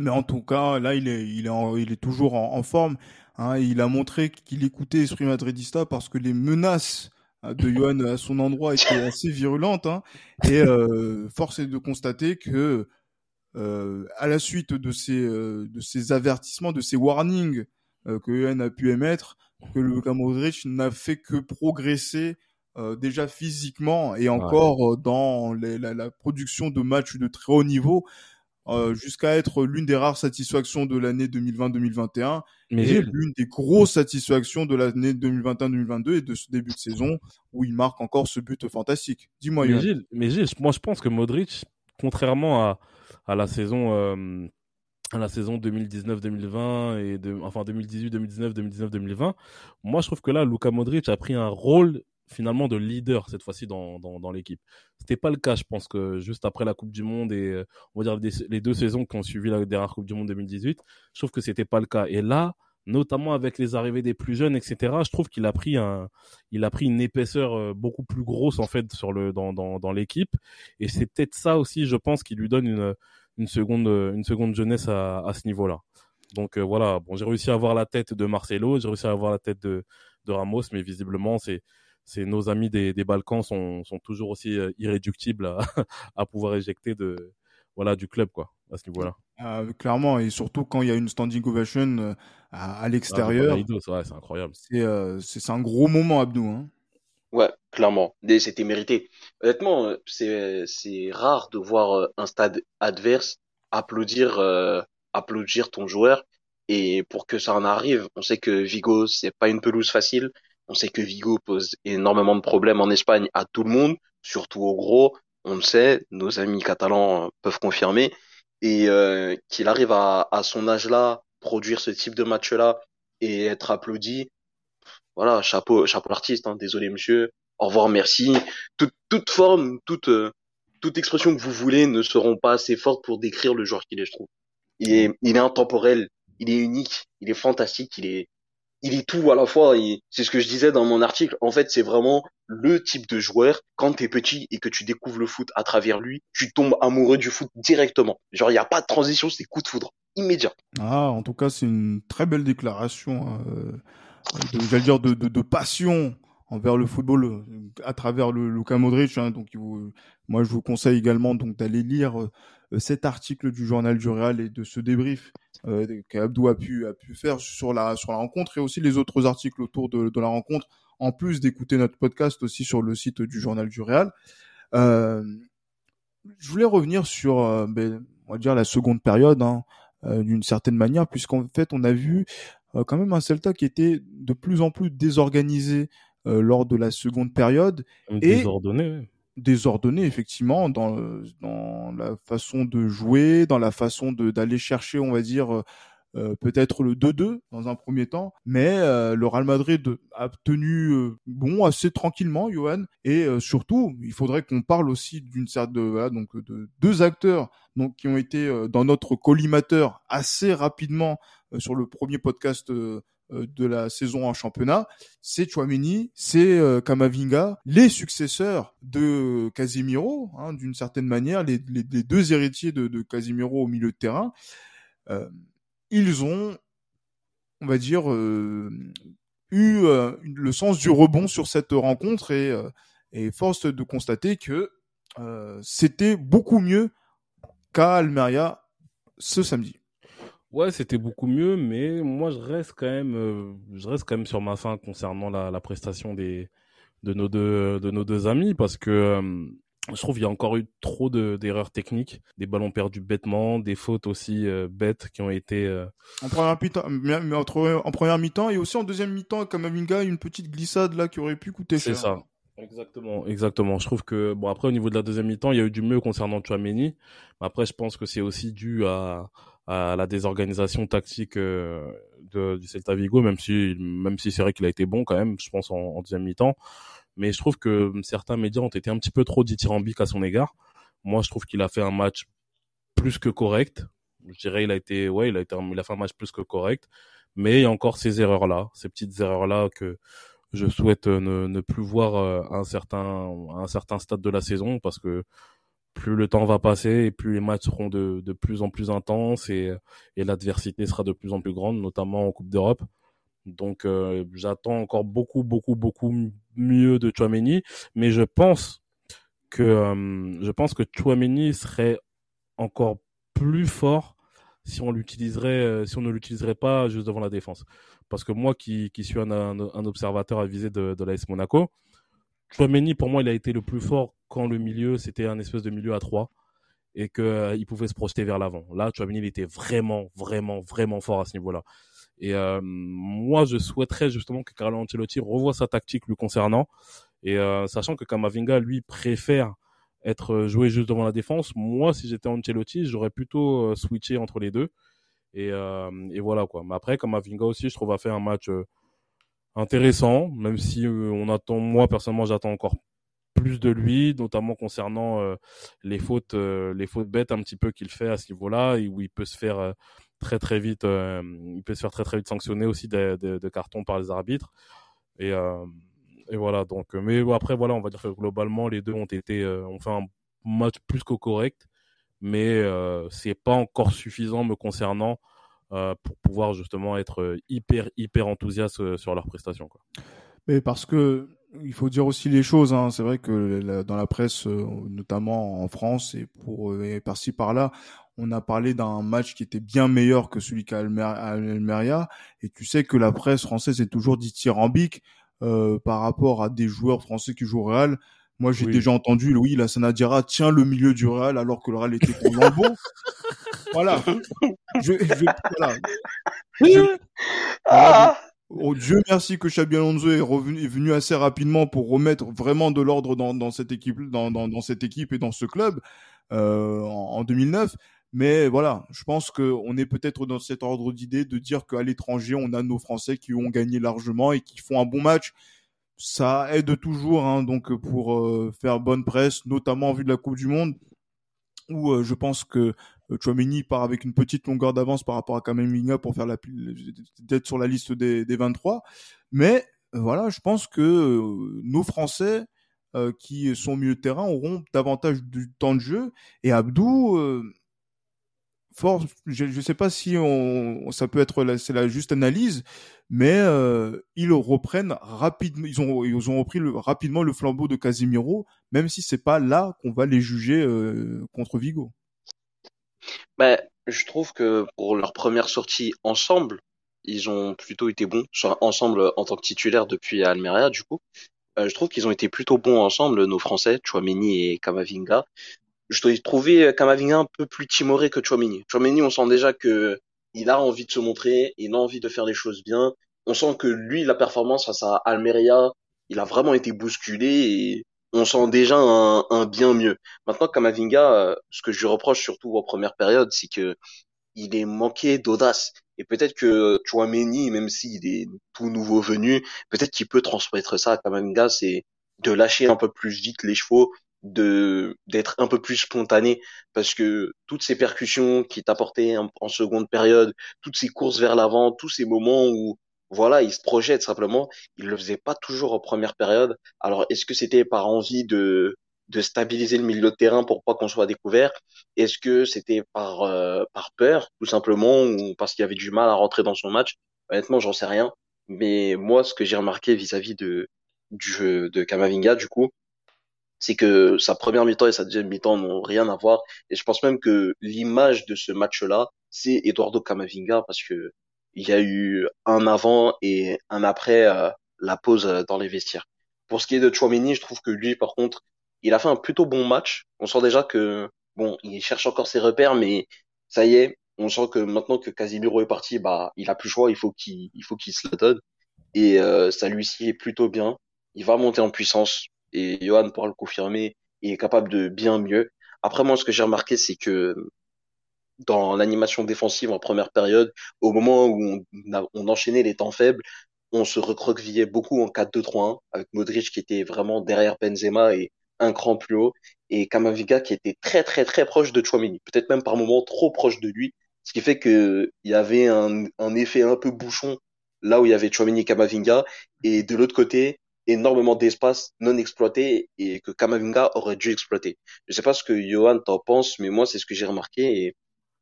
[0.00, 2.98] Mais en tout cas, là, il est il est il est toujours en, en forme.
[3.38, 7.08] Hein, il a montré qu'il écoutait Esprit Madridista parce que les menaces
[7.42, 9.86] de Johan à son endroit était assez virulente.
[9.86, 10.02] Hein,
[10.44, 12.88] et euh, force est de constater que
[13.54, 17.64] euh, à la suite de ces, euh, de ces avertissements, de ces warnings
[18.06, 19.36] euh, que Johan a pu émettre,
[19.74, 22.36] que le Modric n'a fait que progresser
[22.78, 27.64] euh, déjà physiquement et encore dans les, la, la, production de matchs de très haut
[27.64, 28.06] niveau.
[28.68, 34.66] Euh, jusqu'à être l'une des rares satisfactions de l'année 2020-2021 et l'une des grosses satisfactions
[34.66, 37.18] de l'année 2021-2022 et de ce début de saison
[37.52, 39.30] où il marque encore ce but fantastique.
[39.40, 41.64] Dis-moi, mais Gilles, mais Gilles, moi je pense que Modric,
[41.98, 42.78] contrairement à,
[43.26, 44.46] à la saison euh,
[45.12, 49.34] à la saison 2019-2020 et de, enfin 2018-2019, 2019-2020,
[49.82, 53.42] moi je trouve que là Luka Modric a pris un rôle finalement de leader cette
[53.42, 54.60] fois-ci dans, dans, dans l'équipe.
[54.98, 57.64] C'était pas le cas, je pense que juste après la Coupe du Monde et euh,
[57.94, 60.80] on va dire les deux saisons qui ont suivi la dernière Coupe du Monde 2018,
[61.14, 62.06] je trouve que c'était pas le cas.
[62.08, 62.54] Et là,
[62.86, 64.76] notamment avec les arrivées des plus jeunes, etc.
[65.04, 66.08] Je trouve qu'il a pris a
[66.70, 70.34] pris une épaisseur euh, beaucoup plus grosse en fait sur le dans dans, dans l'équipe.
[70.80, 72.94] Et c'est peut-être ça aussi, je pense, qui lui donne une
[73.38, 75.78] une seconde une seconde jeunesse à, ce niveau-là.
[76.34, 79.10] Donc euh, voilà, bon, j'ai réussi à avoir la tête de Marcelo, j'ai réussi à
[79.10, 79.84] avoir la tête de
[80.26, 81.62] de Ramos, mais visiblement c'est
[82.04, 85.58] c'est nos amis des, des Balkans sont, sont toujours aussi euh, irréductibles à,
[86.16, 87.32] à pouvoir éjecter de
[87.76, 89.14] voilà du club quoi à ce niveau-là.
[89.38, 92.14] Ah, clairement et surtout quand il y a une standing ovation euh,
[92.52, 93.56] à, à l'extérieur.
[93.88, 94.52] Ah, c'est incroyable.
[94.74, 96.68] Euh, c'est c'est un gros moment Abdou hein.
[97.32, 98.14] Ouais, clairement.
[98.38, 99.10] C'était mérité.
[99.42, 103.38] Honnêtement, c'est c'est rare de voir un stade adverse
[103.70, 104.38] applaudir
[105.12, 106.24] applaudir ton joueur
[106.68, 110.30] et pour que ça en arrive, on sait que Vigo c'est pas une pelouse facile.
[110.68, 114.62] On sait que Vigo pose énormément de problèmes en Espagne à tout le monde, surtout
[114.62, 115.16] au gros.
[115.44, 118.12] On le sait, nos amis catalans peuvent confirmer.
[118.60, 122.80] Et euh, qu'il arrive à, à son âge-là, produire ce type de match-là
[123.20, 124.30] et être applaudi,
[125.16, 126.46] voilà, chapeau, chapeau l'artiste.
[126.46, 126.56] Hein.
[126.56, 128.36] Désolé monsieur, au revoir, merci.
[128.76, 130.08] Toute, toute forme, toute,
[130.80, 134.00] toute expression que vous voulez ne seront pas assez fortes pour décrire le joueur qu'il
[134.00, 134.28] est, je trouve.
[134.78, 138.28] Il est, il est intemporel, il est unique, il est fantastique, il est,
[138.82, 139.74] il est tout à la fois.
[140.10, 141.36] C'est ce que je disais dans mon article.
[141.40, 143.60] En fait, c'est vraiment le type de joueur.
[143.76, 147.16] Quand t'es petit et que tu découvres le foot à travers lui, tu tombes amoureux
[147.16, 148.20] du foot directement.
[148.32, 150.52] Genre, il n'y a pas de transition, c'est coup de foudre immédiat.
[150.80, 153.40] Ah, en tout cas, c'est une très belle déclaration.
[153.46, 153.72] Euh,
[154.70, 156.14] J'allais dire de, passion
[156.48, 157.44] envers le football euh,
[157.84, 159.16] à travers le Luka Modric.
[159.16, 159.48] Hein, donc,
[160.28, 162.30] moi, je vous conseille également d'aller lire euh,
[162.78, 165.32] cet article du journal du Real et de ce débrief
[166.08, 169.26] qu'Abdou a pu a pu faire sur la sur la rencontre et aussi les autres
[169.26, 170.66] articles autour de, de la rencontre
[170.98, 174.12] en plus d'écouter notre podcast aussi sur le site du journal du Real.
[174.74, 175.24] Euh,
[176.38, 179.64] je voulais revenir sur euh, ben, on va dire la seconde période hein,
[180.04, 182.24] euh, d'une certaine manière puisqu'en fait on a vu
[182.74, 185.88] euh, quand même un Celta qui était de plus en plus désorganisé
[186.24, 190.96] lors de la seconde période et désordonné désordonné effectivement dans
[191.40, 195.62] dans la façon de jouer, dans la façon de d'aller chercher, on va dire euh,
[196.16, 200.92] euh peut-être le 2-2 dans un premier temps, mais euh, le Real Madrid a tenu
[200.92, 205.80] euh, bon assez tranquillement, Johan, et surtout il faudrait qu'on parle aussi d'une certaine de,
[205.80, 211.18] voilà, donc de deux acteurs donc qui ont été dans notre collimateur assez rapidement
[211.58, 212.70] sur le premier podcast
[213.32, 214.86] de la saison en championnat,
[215.20, 222.72] c'est Chouameni, c'est Kamavinga, les successeurs de Casimiro, hein, d'une certaine manière, les, deux héritiers
[222.72, 224.32] de, Casimiro au milieu de terrain.
[225.90, 226.56] ils ont,
[227.60, 228.62] on va dire, eu
[229.50, 232.54] le sens du rebond sur cette rencontre et,
[233.12, 234.70] et force de constater que
[235.62, 236.90] c'était beaucoup mieux
[237.72, 238.62] qu'à Almeria
[239.18, 239.81] ce samedi.
[240.52, 244.26] Ouais, c'était beaucoup mieux, mais moi je reste quand même, euh, je reste quand même
[244.26, 246.50] sur ma fin concernant la, la prestation des
[247.02, 249.46] de nos deux de nos deux amis parce que euh,
[249.88, 253.74] je trouve qu'il y a encore eu trop d'erreurs techniques, des ballons perdus bêtement, des
[253.74, 255.66] fautes aussi euh, bêtes qui ont été
[256.22, 260.18] en première mi-temps, mais entre en première mi-temps et aussi en deuxième mi-temps, Kamavinga une
[260.18, 261.96] petite glissade là qui aurait pu coûter cher.
[261.96, 262.18] C'est ça.
[262.58, 263.78] Exactement, exactement.
[263.78, 265.70] Je trouve que bon après au niveau de la deuxième mi-temps, il y a eu
[265.70, 266.94] du mieux concernant Chouameni.
[267.40, 269.30] Mais après, je pense que c'est aussi dû à,
[269.66, 271.92] à la désorganisation tactique euh,
[272.32, 275.36] du Celta Vigo, même si même si c'est vrai qu'il a été bon quand même,
[275.40, 276.56] je pense en, deuxième mi-temps.
[277.16, 280.22] Mais je trouve que certains médias ont été un petit peu trop dithyrambiques à son
[280.22, 280.54] égard.
[281.04, 282.26] Moi, je trouve qu'il a fait un match
[282.94, 283.84] plus que correct.
[284.26, 286.32] Je dirais, il a été, ouais, il a été, il a fait un match plus
[286.32, 286.88] que correct.
[287.36, 289.98] Mais il y a encore ces erreurs là, ces petites erreurs là que
[290.52, 294.20] je souhaite euh, ne, ne plus voir euh, à un certain à un certain stade
[294.20, 295.24] de la saison parce que
[295.94, 298.90] plus le temps va passer et plus les matchs seront de, de plus en plus
[298.90, 299.72] intenses et,
[300.16, 302.82] et l'adversité sera de plus en plus grande, notamment en Coupe d'Europe.
[303.46, 307.62] Donc euh, j'attends encore beaucoup, beaucoup, beaucoup mieux de Chouameni,
[307.94, 308.82] mais je pense
[309.50, 310.82] que pense que
[311.52, 311.98] serait
[312.56, 312.98] encore
[313.34, 314.16] plus fort
[314.64, 317.64] si on l'utiliserait, si on ne l'utiliserait pas juste devant la défense.
[318.08, 321.70] Parce que moi, qui, qui suis un, un, observateur avisé de, de l'AS Monaco,
[322.52, 325.62] Chouameni, pour moi, il a été le plus fort quand le milieu, c'était un espèce
[325.62, 326.30] de milieu à trois
[326.94, 328.66] et qu'il euh, il pouvait se projeter vers l'avant.
[328.74, 331.62] Là, Chouameni, il était vraiment, vraiment, vraiment fort à ce niveau-là.
[332.18, 336.68] Et euh, moi, je souhaiterais justement que Carlo Ancelotti revoie sa tactique lui concernant.
[337.22, 339.54] Et euh, sachant que Kamavinga, lui, préfère
[340.04, 344.50] être joué juste devant la défense, moi, si j'étais Ancelotti, j'aurais plutôt switché entre les
[344.50, 344.68] deux.
[345.34, 346.62] Et, et voilà quoi.
[346.64, 348.50] Mais après, Kamavinga aussi, je trouve, a fait un match
[349.54, 352.76] intéressant, même si euh, on attend, moi personnellement, j'attends encore
[353.34, 355.36] plus de lui, notamment concernant euh,
[355.82, 359.00] les fautes, euh, les fautes bêtes un petit peu qu'il fait à ce niveau-là, où
[359.00, 359.74] il peut se faire
[360.20, 363.84] très très vite, il peut se faire très très vite sanctionner aussi de, de, cartons
[363.84, 364.52] par les arbitres.
[365.18, 365.30] Et,
[366.28, 366.64] et voilà.
[366.64, 369.90] Donc, mais après voilà, on va dire que globalement les deux ont été, ont fait
[369.90, 370.06] un
[370.44, 371.66] match plus que correct,
[372.20, 372.62] mais
[373.10, 375.16] c'est pas encore suffisant me concernant euh,
[376.02, 379.68] pour pouvoir justement être euh, hyper hyper enthousiaste euh, sur leurs prestations.
[379.68, 379.80] Quoi.
[380.48, 381.28] Mais parce que
[381.64, 382.72] il faut dire aussi les choses.
[382.72, 382.90] Hein.
[382.90, 387.72] C'est vrai que dans la presse, notamment en France et pour par-ci par-là,
[388.16, 392.08] on a parlé d'un match qui était bien meilleur que celui qu'à Almeria.
[392.40, 395.02] Et tu sais que la presse française est toujours dithyrambique
[395.42, 397.98] euh, par rapport à des joueurs français qui jouent au Real.
[398.38, 401.78] Moi, j'ai déjà entendu Louis Lassana Diarra tient le milieu du Real alors que le
[401.78, 402.74] Real était pour Lambeau.
[403.72, 404.02] voilà.
[404.82, 405.24] Je, je,
[405.58, 405.76] voilà.
[407.66, 408.18] Ah.
[408.54, 412.70] Oh, Dieu merci que Xabi Alonso est revenu, est venu assez rapidement pour remettre vraiment
[412.70, 415.80] de l'ordre dans, dans, cette équipe, dans, dans, dans, cette équipe et dans ce club
[416.32, 417.74] euh, en, en 2009.
[418.12, 422.34] Mais voilà, je pense qu'on est peut-être dans cet ordre d'idée de dire qu'à l'étranger,
[422.34, 425.32] on a nos Français qui ont gagné largement et qui font un bon match
[426.02, 430.16] ça aide toujours hein, donc pour euh, faire bonne presse, notamment en vue de la
[430.16, 430.74] Coupe du Monde,
[431.68, 432.74] où euh, je pense que
[433.10, 436.36] euh, part avec une petite longueur d'avance par rapport à Kamavinga pour faire la
[437.20, 438.82] d'être sur la liste des, des 23.
[439.30, 441.20] Mais voilà, je pense que
[441.62, 442.46] nos Français
[443.18, 446.12] qui sont de terrain auront davantage du temps de jeu
[446.42, 447.18] et Abdou
[449.26, 452.64] je ne sais pas si on, ça peut être c'est la juste analyse,
[453.10, 458.46] mais euh, ils reprennent rapidement, ils ont ils ont repris rapidement le flambeau de Casimiro,
[458.70, 461.92] même si c'est pas là qu'on va les juger euh, contre Vigo.
[463.38, 466.60] Ben, je trouve que pour leur première sortie ensemble,
[467.04, 468.24] ils ont plutôt été bons,
[468.60, 471.00] ensemble en tant que titulaire depuis Almeria du coup.
[471.58, 475.26] Euh, je trouve qu'ils ont été plutôt bons ensemble, nos Français, Chouameni et Kamavinga
[475.92, 478.64] je dois trouver Kamavinga un peu plus timoré que Chouameni.
[478.68, 480.00] Chouameni, on sent déjà que
[480.34, 482.92] il a envie de se montrer, il a envie de faire les choses bien.
[483.26, 485.70] On sent que lui, la performance face à Almeria,
[486.08, 489.96] il a vraiment été bousculé et on sent déjà un, bien mieux.
[490.26, 493.76] Maintenant, Kamavinga, euh, ce que je reproche surtout en première période, c'est que
[494.34, 495.72] il est manqué d'audace.
[495.98, 500.92] Et peut-être que Chouameni, même s'il est tout nouveau venu, peut-être qu'il peut transmettre ça
[500.92, 501.84] à Kamavinga, c'est
[502.20, 506.40] de lâcher un peu plus vite les chevaux, de d'être un peu plus spontané
[506.72, 510.32] parce que toutes ces percussions qui t'apportaient en, en seconde période,
[510.62, 512.78] toutes ces courses vers l'avant, tous ces moments où
[513.10, 514.48] voilà, il se projette simplement.
[514.78, 516.56] Il le faisait pas toujours en première période.
[516.80, 518.76] Alors, est-ce que c'était par envie de
[519.08, 521.50] de stabiliser le milieu de terrain pour pas qu'on soit découvert?
[521.96, 526.08] Est-ce que c'était par euh, par peur, tout simplement, ou parce qu'il avait du mal
[526.08, 526.94] à rentrer dans son match?
[527.30, 528.10] Honnêtement, j'en sais rien.
[528.48, 530.68] Mais moi, ce que j'ai remarqué vis-à-vis de
[531.10, 532.70] du jeu de Kamavinga, du coup,
[533.62, 536.42] c'est que sa première mi-temps et sa deuxième mi-temps n'ont rien à voir.
[536.68, 541.12] Et je pense même que l'image de ce match-là, c'est Eduardo Camavinga parce que
[541.54, 545.68] il y a eu un avant et un après euh, la pause euh, dans les
[545.68, 546.06] vestiaires.
[546.48, 548.42] Pour ce qui est de Chouameni, je trouve que lui, par contre,
[548.82, 550.06] il a fait un plutôt bon match.
[550.18, 553.06] On sent déjà que bon, il cherche encore ses repères, mais
[553.48, 556.68] ça y est, on sent que maintenant que Casimiro est parti, bah, il a plus
[556.68, 558.40] le choix, il faut qu'il, il faut qu'il se la donne.
[558.94, 560.76] Et euh, ça lui sied plutôt bien.
[561.14, 563.96] Il va monter en puissance et Johan pourra le confirmer.
[564.22, 565.50] Il est capable de bien mieux.
[565.82, 567.34] Après moi, ce que j'ai remarqué, c'est que
[568.46, 571.64] dans l'animation défensive en première période, au moment où
[572.14, 573.22] on, enchaînait les temps faibles,
[573.72, 578.72] on se recroquevillait beaucoup en 4-2-3-1 avec Modric qui était vraiment derrière Benzema et un
[578.72, 579.32] cran plus haut
[579.70, 583.30] et Kamaviga qui était très très très proche de Chouameni, peut-être même par moments trop
[583.30, 586.90] proche de lui, ce qui fait que il y avait un, un effet un peu
[586.90, 587.38] bouchon
[587.82, 589.24] là où il y avait Chouameni et Kamavinga
[589.64, 594.78] et de l'autre côté énormément d'espace non exploité et que Kamavinga aurait dû exploiter.
[595.06, 597.84] Je sais pas ce que Johan t'en pense, mais moi c'est ce que j'ai remarqué
[597.84, 597.96] et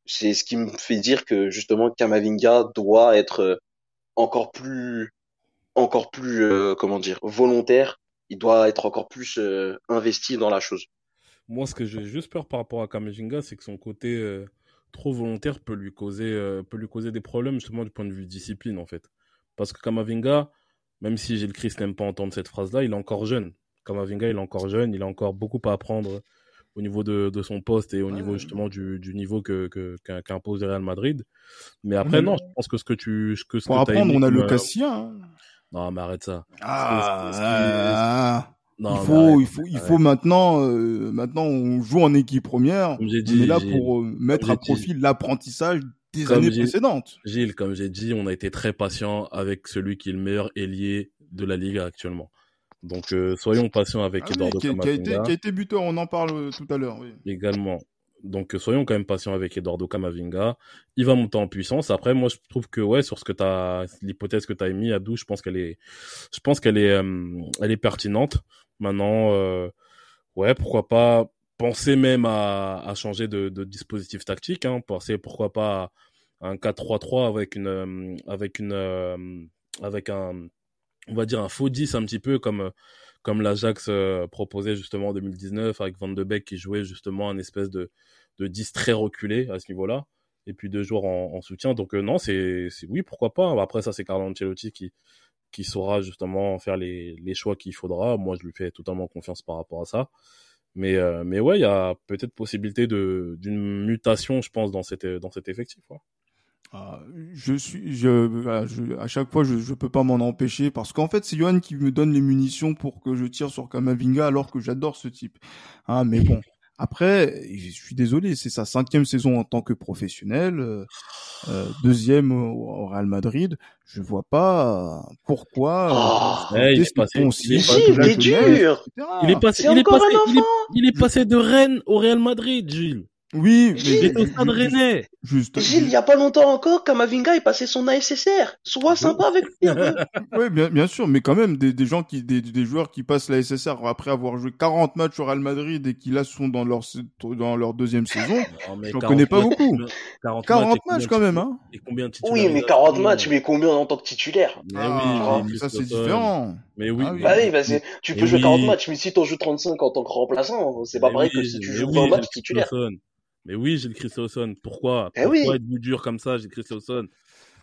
[0.05, 3.55] c'est ce qui me fait dire que justement Kamavinga doit être euh,
[4.15, 5.11] encore plus
[5.75, 7.99] encore plus euh, comment dire volontaire.
[8.29, 10.85] Il doit être encore plus euh, investi dans la chose.
[11.47, 14.45] Moi ce que j'ai juste peur par rapport à Kamavinga c'est que son côté
[14.91, 16.31] trop volontaire peut lui causer
[16.69, 19.09] peut lui causer des problèmes justement du point de vue discipline en fait.
[19.57, 20.49] Parce que Kamavinga
[21.01, 23.53] même si Gilles Christ n'aime pas entendre cette phrase là il est encore jeune
[23.85, 26.21] Kamavinga il est encore jeune il a encore beaucoup à apprendre
[26.75, 29.69] au niveau de, de son poste et au niveau justement du, du niveau que
[30.25, 31.23] qu'impose que, Real Madrid.
[31.83, 33.35] Mais après, non, je pense que ce que tu.
[33.35, 34.45] Ce que, ce Pour que apprendre, on a le.
[34.45, 34.93] Cassia.
[34.93, 35.19] Hein.
[35.71, 36.45] Non, mais arrête ça.
[36.61, 42.43] Ah, non, il faut, il faut, il faut maintenant, euh, maintenant, on joue en équipe
[42.43, 42.97] première.
[42.97, 45.81] Comme dit, on est là pour euh, mettre à profit l'apprentissage
[46.13, 47.17] des comme années précédentes.
[47.25, 50.49] Gilles, comme j'ai dit, on a été très patient avec celui qui est le meilleur
[50.55, 52.31] ailier de la ligue actuellement.
[52.83, 55.23] Donc, euh, soyons patients avec Ah oui, Eduardo qui, a- qui a été, Camavinga.
[55.23, 56.97] qui a été buteur, on en parle euh, tout à l'heure.
[56.99, 57.13] Oui.
[57.25, 57.79] également.
[58.23, 60.55] Donc, euh, soyons quand même patients avec Eduardo Camavinga.
[60.95, 61.89] Il va monter en puissance.
[61.89, 64.93] Après, moi, je trouve que, ouais, sur ce que t'as, l'hypothèse que tu as émise
[64.93, 65.77] à 12, je pense qu'elle est,
[66.33, 68.37] je pense qu'elle est, euh, elle est pertinente.
[68.79, 69.69] Maintenant, euh,
[70.35, 74.81] ouais, pourquoi pas penser même à, changer de, dispositif tactique, hein.
[74.81, 75.91] Penser, pourquoi pas
[76.41, 79.15] à un 4-3-3 avec une, euh, avec une, euh,
[79.81, 80.47] avec un,
[81.07, 82.71] on va dire un faux 10 un petit peu comme,
[83.21, 87.37] comme l'Ajax euh, proposait justement en 2019 avec Van de Beek qui jouait justement un
[87.37, 87.91] espèce de,
[88.39, 90.07] de 10 très reculé à ce niveau-là
[90.47, 91.75] et puis deux joueurs en, en soutien.
[91.75, 94.91] Donc non c'est oui pourquoi pas après ça c'est Carlo Ancelotti qui
[95.51, 98.17] qui saura justement faire les, les choix qu'il faudra.
[98.17, 100.09] Moi je lui fais totalement confiance par rapport à ça
[100.75, 105.05] mais euh, mais ouais il y a peut-être possibilité d'une mutation je pense dans cet
[105.05, 105.97] dans cet effectif ouais.
[106.73, 107.01] Ah,
[107.33, 108.29] je suis, je,
[108.65, 111.59] je- à chaque fois, je, je peux pas m'en empêcher parce qu'en fait, c'est Johan
[111.59, 115.09] qui me donne les munitions pour que je tire sur Kamavinga alors que j'adore ce
[115.09, 115.37] type.
[115.87, 116.39] Hein, mais bon,
[116.77, 120.85] après, je suis désolé, c'est sa cinquième saison en tant que professionnel, euh,
[121.49, 123.55] euh, deuxième au, au Real Madrid.
[123.85, 126.49] Je vois pas pourquoi.
[126.51, 128.83] Oh, euh, il est passé- ton il est Gilles, dur.
[129.23, 130.47] il passé il est passé il est, enfant.
[130.73, 134.25] il est passé de Rennes au Real Madrid Gilles Oui, Gilles, il mais est au
[134.25, 138.55] stade rennais juste, Gilles, il y a pas longtemps encore, Kamavinga est passé son ASSR.
[138.63, 139.69] Sois sympa avec lui.
[139.69, 139.93] un peu.
[140.37, 143.03] Oui, bien, bien sûr, mais quand même, des, des gens qui, des, des joueurs qui
[143.03, 146.47] passent la SSR après avoir joué 40 matchs au Real Madrid et qui là sont
[146.47, 146.81] dans leur,
[147.21, 148.43] dans leur deuxième saison,
[148.91, 149.77] J'en 40 connais pas matchs, beaucoup.
[150.23, 151.59] 40, 40 et matchs quand même, hein.
[151.73, 154.61] Et combien de Oui, mais 40 matchs, mais combien en tant que titulaire?
[154.73, 156.55] Mais Ah, oui, ça c'est différent.
[156.77, 157.21] Mais oui, Ah oui.
[157.21, 158.43] Bah oui, bah c'est- tu peux Mais jouer oui.
[158.43, 161.41] 40 matchs, mais si t'en joues 35 en tant que remplaçant, c'est pas pareil oui,
[161.43, 162.69] que si tu joues oui, 20 matchs titulaire.
[163.45, 164.37] Mais oui, Gilles Christophe.
[164.61, 165.11] Pourquoi?
[165.15, 165.55] Eh Pourquoi oui.
[165.55, 166.83] êtes-vous dur comme ça, Gilles Christophe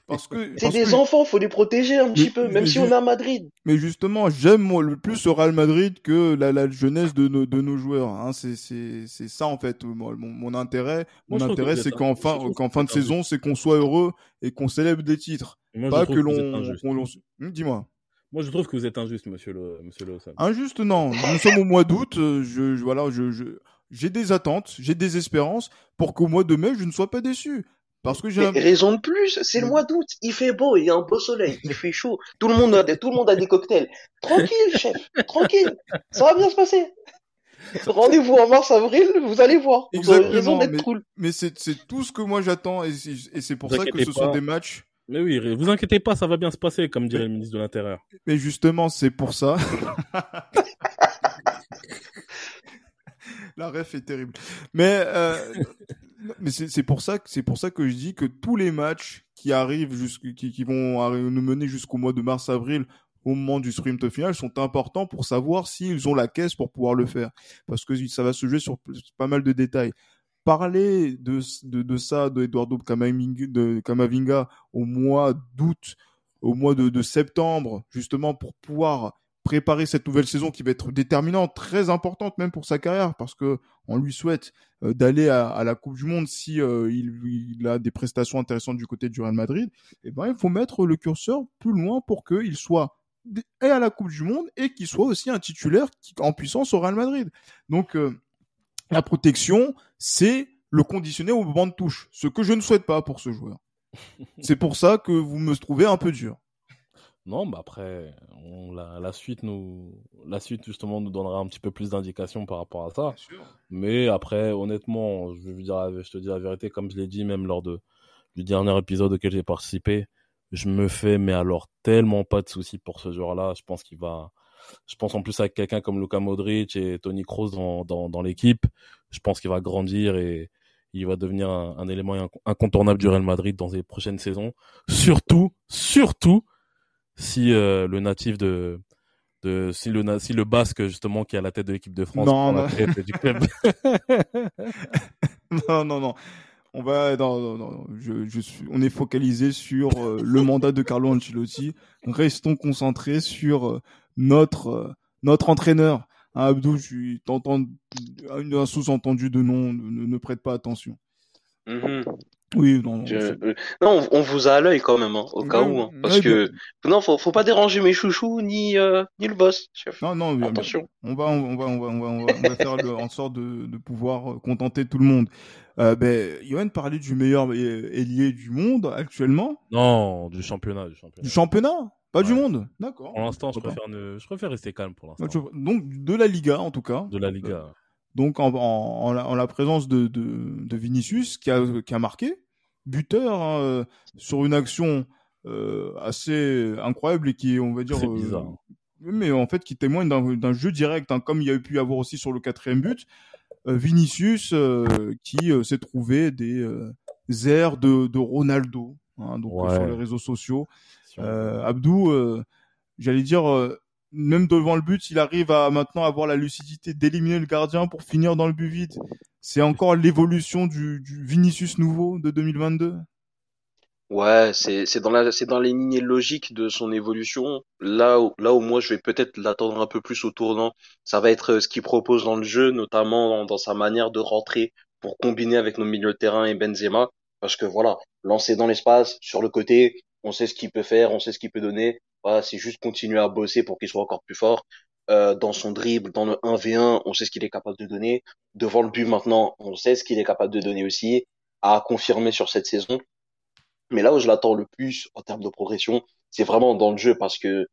[0.09, 2.67] Parce que, C'est des que- enfants, faut les protéger un petit Mais- peu, mais même
[2.67, 3.49] si on est à Madrid.
[3.67, 7.45] mais justement, j'aime moi le plus le Real Madrid que la, la jeunesse de nos,
[7.47, 8.09] de nos joueurs.
[8.09, 8.33] Hein.
[8.33, 8.57] C'est,
[9.29, 9.85] ça en fait.
[9.85, 13.77] Mon, mon intérêt, Moi, mon intérêt, c'est qu'en fin, qu'en de saison, c'est qu'on soit
[13.77, 14.13] heureux
[14.43, 16.55] et qu'on célèbre des titres, Moi, pas que l'on,
[17.41, 17.87] Hum, dis-moi.
[18.33, 20.19] Moi, je trouve que vous êtes injuste, monsieur le, monsieur le.
[20.39, 21.11] Injuste, non.
[21.11, 22.17] Nous sommes au mois d'août.
[22.19, 23.45] euh, Je, je- voilà, je, je,
[23.91, 27.21] j'ai des attentes, j'ai des espérances pour qu'au mois de mai, je ne sois pas
[27.21, 27.67] déçu.
[28.03, 28.53] Parce que j'ai Mais un...
[28.53, 31.19] raison de plus, c'est le mois d'août, il fait beau, il y a un beau
[31.19, 33.89] soleil, il fait chaud, tout le monde a des, tout le monde a des cocktails.
[34.23, 34.97] Tranquille, chef,
[35.27, 35.77] tranquille,
[36.13, 36.93] ça va bien se passer.
[37.87, 39.89] Rendez-vous en mars-avril, vous allez voir.
[39.93, 41.03] Vous aurez raison Exactement, d'être mais- cool.
[41.17, 41.53] mais c'est,
[41.89, 44.21] tout ce que moi j'attends et c'est, et c'est pour Vous ça que ce sont
[44.21, 44.31] pas.
[44.33, 47.31] des matchs Mais oui, vous inquiétez pas, ça va bien se passer, comme dirait le
[47.31, 47.99] ministre de l'Intérieur.
[48.29, 49.57] Mais justement, c'est pour ça.
[53.59, 54.33] La ref est terrible.
[54.73, 55.37] Mais, euh,
[56.39, 59.27] mais c'est pour ça que c'est pour ça que je dis que tous les matchs
[59.35, 59.93] qui arrivent
[60.37, 62.87] qui, vont nous mener jusqu'au mois de mars-avril
[63.25, 66.95] au moment du sprint final sont importants pour savoir s'ils ont la caisse pour pouvoir
[66.95, 67.31] le faire.
[67.67, 68.79] Parce que ça va se jouer sur
[69.17, 69.91] pas mal de détails.
[70.45, 75.97] Parler de, de, de ça, de Eduardo Camavinga au mois d'août,
[76.43, 79.19] au mois de, de septembre, justement pour pouvoir
[79.49, 83.35] préparer cette nouvelle saison qui va être déterminante, très importante même pour sa carrière, parce
[83.35, 87.79] que on lui souhaite euh, d'aller à, la Coupe du Monde si euh, il, a
[87.79, 89.71] des prestations intéressantes du côté du Real Madrid.
[90.05, 92.99] Et eh ben il faut mettre le curseur plus loin pour qu'il soit
[93.61, 95.87] à la Coupe du Monde et qu'il soit aussi un titulaire
[96.21, 97.31] en puissance au Real Madrid.
[97.71, 98.21] Donc euh,
[98.91, 103.01] la protection, c'est le conditionner au banc de touche, ce que je ne souhaite pas
[103.01, 103.57] pour ce joueur.
[104.43, 106.37] c'est pour ça que vous me trouvez un peu dur.
[107.29, 108.15] Non, bah après,
[108.73, 109.93] la, suite nous,
[110.27, 113.15] la suite justement nous donnera un petit peu plus d'indications par rapport à ça.
[113.69, 117.27] Mais après, honnêtement, je vais dire, je te dis la vérité, comme je l'ai dit
[117.27, 117.81] même lors de
[118.35, 120.07] du dernier épisode auquel j'ai participé,
[120.53, 123.53] je me fais, mais alors tellement pas de soucis pour ce joueur-là.
[123.55, 124.31] Je pense qu'il va,
[124.87, 128.23] je pense en plus avec quelqu'un comme Luka Modric et Tony Kroos dans, dans, dans
[128.23, 128.65] l'équipe,
[129.11, 130.51] je pense qu'il va grandir et
[130.95, 134.55] il va devenir un, élément incontournable du Real Madrid dans les prochaines saisons.
[134.89, 136.45] Surtout, surtout
[137.19, 138.81] si euh, le natif de
[139.43, 142.05] de si le si le basque justement qui est à la tête de l'équipe de
[142.05, 142.67] France non, non.
[142.67, 143.45] du club.
[145.69, 146.15] non non non
[146.75, 150.83] on va non, non, je, je, suis on est focalisé sur euh, le mandat de
[150.83, 151.75] Carlo Ancelotti
[152.07, 153.83] restons concentrés sur euh,
[154.17, 157.65] notre notre entraîneur hein, Abdou je t'entends
[158.31, 160.99] un sous-entendu de nom ne, ne, prête pas attention
[161.67, 162.05] mm-hmm.
[162.57, 163.05] Oui, non.
[163.11, 166.21] Euh, non, on, vous a à l'œil quand même, hein, au cas où, hein, parce
[166.21, 166.51] que
[166.87, 169.69] non, faut, faut pas déranger mes chouchous ni euh, ni le boss.
[169.75, 170.01] Chef.
[170.01, 170.89] Non, non, attention.
[171.03, 173.77] On va, on va, on va, on va, on va, faire en sorte de, de
[173.77, 175.29] pouvoir euh, contenter tout le monde.
[175.79, 179.61] Euh, ben, Yoann parlait du meilleur ailier du monde actuellement?
[179.71, 181.23] Non, du championnat, du championnat.
[181.23, 182.67] Du championnat, pas du monde?
[182.81, 183.13] D'accord.
[183.13, 184.19] Pour l'instant, je préfère, ne...
[184.19, 185.51] je préfère rester calme pour l'instant.
[185.53, 187.07] Donc de la Liga en tout cas.
[187.11, 187.75] De la Liga
[188.19, 192.35] donc en, en, en, la, présence de, de, de, Vinicius qui a, qui a marqué,
[192.85, 193.85] buteur hein, euh,
[194.17, 195.07] sur une action
[195.47, 198.57] euh, assez incroyable et qui, on va dire, euh, bizarre.
[199.01, 201.79] mais en fait qui témoigne d'un jeu direct, hein, comme il y a eu pu
[201.79, 203.07] avoir aussi sur le quatrième but.
[203.67, 204.53] Vinicius
[205.23, 206.67] qui s'est trouvé des
[207.47, 210.67] airs de, de Ronaldo, hein, donc sur les réseaux sociaux.
[211.19, 212.43] Abdou,
[212.99, 213.45] j'allais dire
[214.13, 218.03] même devant le but, il arrive à maintenant avoir la lucidité d'éliminer le gardien pour
[218.03, 218.95] finir dans le but vide.
[219.41, 222.95] C'est encore l'évolution du, du, Vinicius nouveau de 2022.
[224.11, 227.63] Ouais, c'est c'est dans la c'est dans les lignées logiques de son évolution.
[227.79, 230.73] Là où, là où moi je vais peut-être l'attendre un peu plus au tournant,
[231.05, 234.73] ça va être ce qu'il propose dans le jeu, notamment dans, sa manière de rentrer
[235.01, 237.09] pour combiner avec nos milieux de terrain et Benzema.
[237.41, 241.13] Parce que voilà, lancer dans l'espace, sur le côté, on sait ce qu'il peut faire,
[241.13, 242.01] on sait ce qu'il peut donner.
[242.23, 244.65] Voilà, c'est juste continuer à bosser pour qu'il soit encore plus fort.
[245.11, 248.23] Euh, dans son dribble, dans le 1v1, on sait ce qu'il est capable de donner.
[248.55, 251.25] Devant le but maintenant, on sait ce qu'il est capable de donner aussi,
[251.63, 252.99] à confirmer sur cette saison.
[253.91, 256.99] Mais là où je l'attends le plus en termes de progression, c'est vraiment dans le
[256.99, 257.67] jeu parce que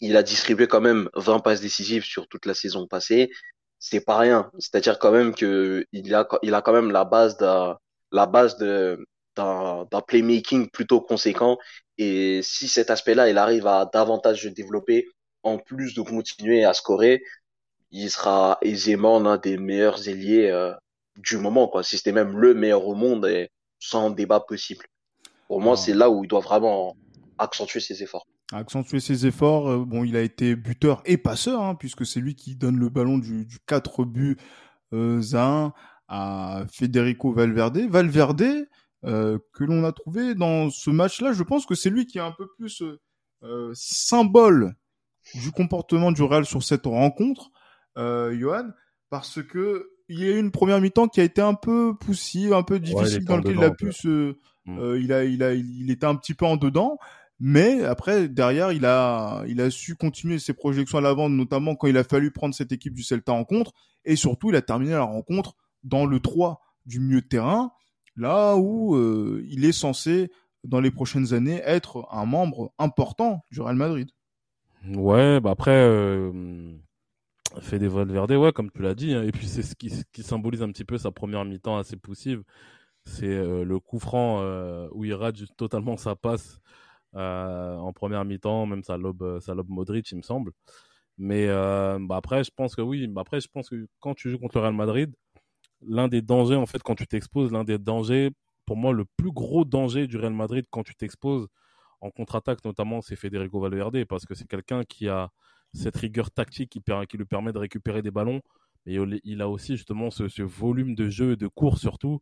[0.00, 3.30] il a distribué quand même 20 passes décisives sur toute la saison passée.
[3.78, 4.50] C'est pas rien.
[4.58, 7.78] C'est-à-dire quand même que il a, il a quand même la base d'un,
[8.12, 11.58] la base de, d'un, d'un playmaking plutôt conséquent
[12.00, 15.06] et si cet aspect-là, il arrive à davantage se développer,
[15.42, 17.22] en plus de continuer à scorer,
[17.90, 20.72] il sera aisément l'un des meilleurs ailiers euh,
[21.16, 21.82] du moment, quoi.
[21.82, 24.86] Si c'était même le meilleur au monde, et sans débat possible.
[25.46, 25.76] Pour moi, ah.
[25.76, 26.96] c'est là où il doit vraiment
[27.36, 28.26] accentuer ses efforts.
[28.50, 29.68] Accentuer ses efforts.
[29.68, 32.88] Euh, bon, il a été buteur et passeur, hein, puisque c'est lui qui donne le
[32.88, 34.38] ballon du, du 4 buts
[34.94, 35.72] euh, à 1
[36.08, 37.78] à Federico Valverde.
[37.90, 38.66] Valverde,
[39.02, 41.32] que l'on a trouvé dans ce match-là.
[41.32, 43.00] Je pense que c'est lui qui est un peu plus euh,
[43.42, 44.74] euh, symbole
[45.34, 47.50] du comportement du Real sur cette rencontre,
[47.96, 48.68] euh, Johan,
[49.10, 52.52] parce que il y a eu une première mi-temps qui a été un peu poussive,
[52.52, 54.96] un peu difficile dans lequel il a pu se, mm.
[54.96, 56.98] il a, il a, il était un petit peu en dedans.
[57.38, 61.86] Mais après, derrière, il a, il a su continuer ses projections à l'avant, notamment quand
[61.86, 63.72] il a fallu prendre cette équipe du Celta en contre.
[64.04, 67.72] Et surtout, il a terminé la rencontre dans le 3 du milieu de terrain
[68.16, 70.30] là où euh, il est censé,
[70.64, 74.10] dans les prochaines années, être un membre important du Real Madrid.
[74.86, 76.74] Ouais, bah après, euh,
[77.60, 79.90] fait des Valverde, ouais, comme tu l'as dit, hein, et puis c'est ce qui,
[80.22, 82.42] symbolise un petit peu sa première mi-temps assez poussive.
[83.04, 83.26] c'est
[83.64, 84.42] le coup franc
[84.92, 86.60] où il rate totalement sa passe
[87.14, 90.52] en première mi-temps, même sa lobe, sa lobe Modric, il me semble.
[91.18, 93.06] Mais bah après, je pense que oui.
[93.06, 95.14] Bah après, je pense que quand tu joues contre le Real Madrid,
[95.82, 98.30] l'un des dangers, en fait, quand tu t'exposes, l'un des dangers,
[98.66, 101.48] pour moi, le plus gros danger du Real Madrid quand tu t'exposes
[102.00, 105.30] en contre-attaque, notamment, c'est Federico Valverde, parce que c'est quelqu'un qui a
[105.72, 108.40] cette rigueur tactique qui, lui permet de récupérer des ballons.
[108.86, 112.20] Mais il a aussi justement ce, volume de jeu et de course surtout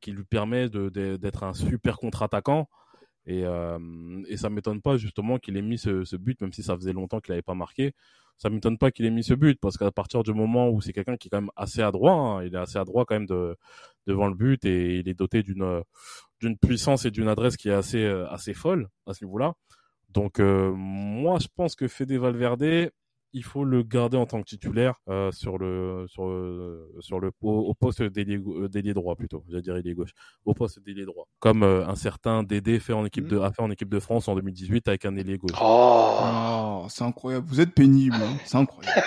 [0.00, 2.68] qui lui permet d'être un super contre-attaquant.
[3.26, 3.78] Et, euh,
[4.36, 7.32] ça m'étonne pas justement qu'il ait mis ce, but, même si ça faisait longtemps qu'il
[7.32, 7.94] n'avait pas marqué.
[8.36, 10.92] Ça m'étonne pas qu'il ait mis ce but parce qu'à partir du moment où c'est
[10.92, 13.56] quelqu'un qui est quand même assez adroit, hein, il est assez adroit quand même de,
[14.06, 15.82] devant le but et il est doté d'une
[16.40, 19.54] d'une puissance et d'une adresse qui est assez assez folle à ce niveau-là.
[20.10, 22.90] Donc euh, moi je pense que Fede Valverde,
[23.34, 26.24] il faut le garder en tant que titulaire euh, sur le sur
[27.00, 30.12] sur le au, poste euh, d'ailier droit plutôt, j'allais dire ailier gauche,
[30.44, 33.62] au poste d'ailier droit, comme euh, un certain Dédé fait en équipe de a fait
[33.62, 35.58] en équipe de France en 2018 avec un ailier gauche.
[35.60, 38.36] Oh, oh c'est incroyable, vous êtes pénible, hein.
[38.44, 39.02] c'est incroyable.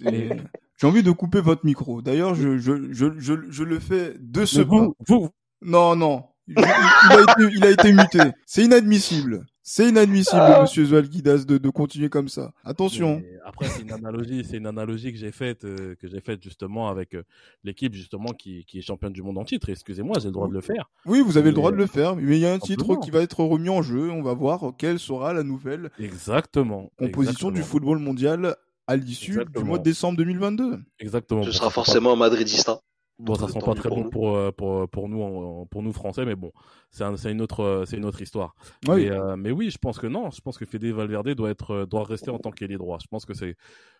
[0.80, 2.02] J'ai envie de couper votre micro.
[2.02, 5.30] D'ailleurs, je, je, je, je, je le fais de ce vous, vous,
[5.60, 6.24] Non, non.
[6.46, 8.20] Il, a été, il a été muté.
[8.46, 9.44] C'est inadmissible.
[9.70, 10.62] C'est inadmissible, ah.
[10.62, 12.54] Monsieur Zualguidas, de, de continuer comme ça.
[12.64, 13.22] Attention.
[13.44, 16.88] après, c'est une analogie, c'est une analogie que j'ai faite, euh, que j'ai faite justement
[16.88, 17.22] avec euh,
[17.64, 19.68] l'équipe justement qui, qui est championne du monde en titre.
[19.68, 20.88] Excusez-moi, j'ai le droit de le faire.
[21.04, 23.10] Oui, vous avez le droit de le faire, mais il y a un titre qui
[23.10, 24.10] va être remis en jeu.
[24.10, 26.90] On va voir quelle sera la nouvelle Exactement.
[26.98, 28.56] composition du football mondial
[28.86, 30.78] à l'issue du mois de décembre 2022.
[30.98, 31.42] Exactement.
[31.42, 32.80] Ce sera forcément un Madridista.
[33.18, 36.36] Bon, ça sent pas très bon pour, euh, pour, pour, nous, pour nous français, mais
[36.36, 36.52] bon,
[36.90, 38.54] c'est une, autre, c'est une autre histoire.
[38.86, 39.08] Oui.
[39.08, 42.04] Euh, mais, oui, je pense que non, je pense que Fede Valverde doit, être, doit
[42.04, 42.98] rester en tant qu'ailier droit.
[43.02, 43.56] Je pense que c'est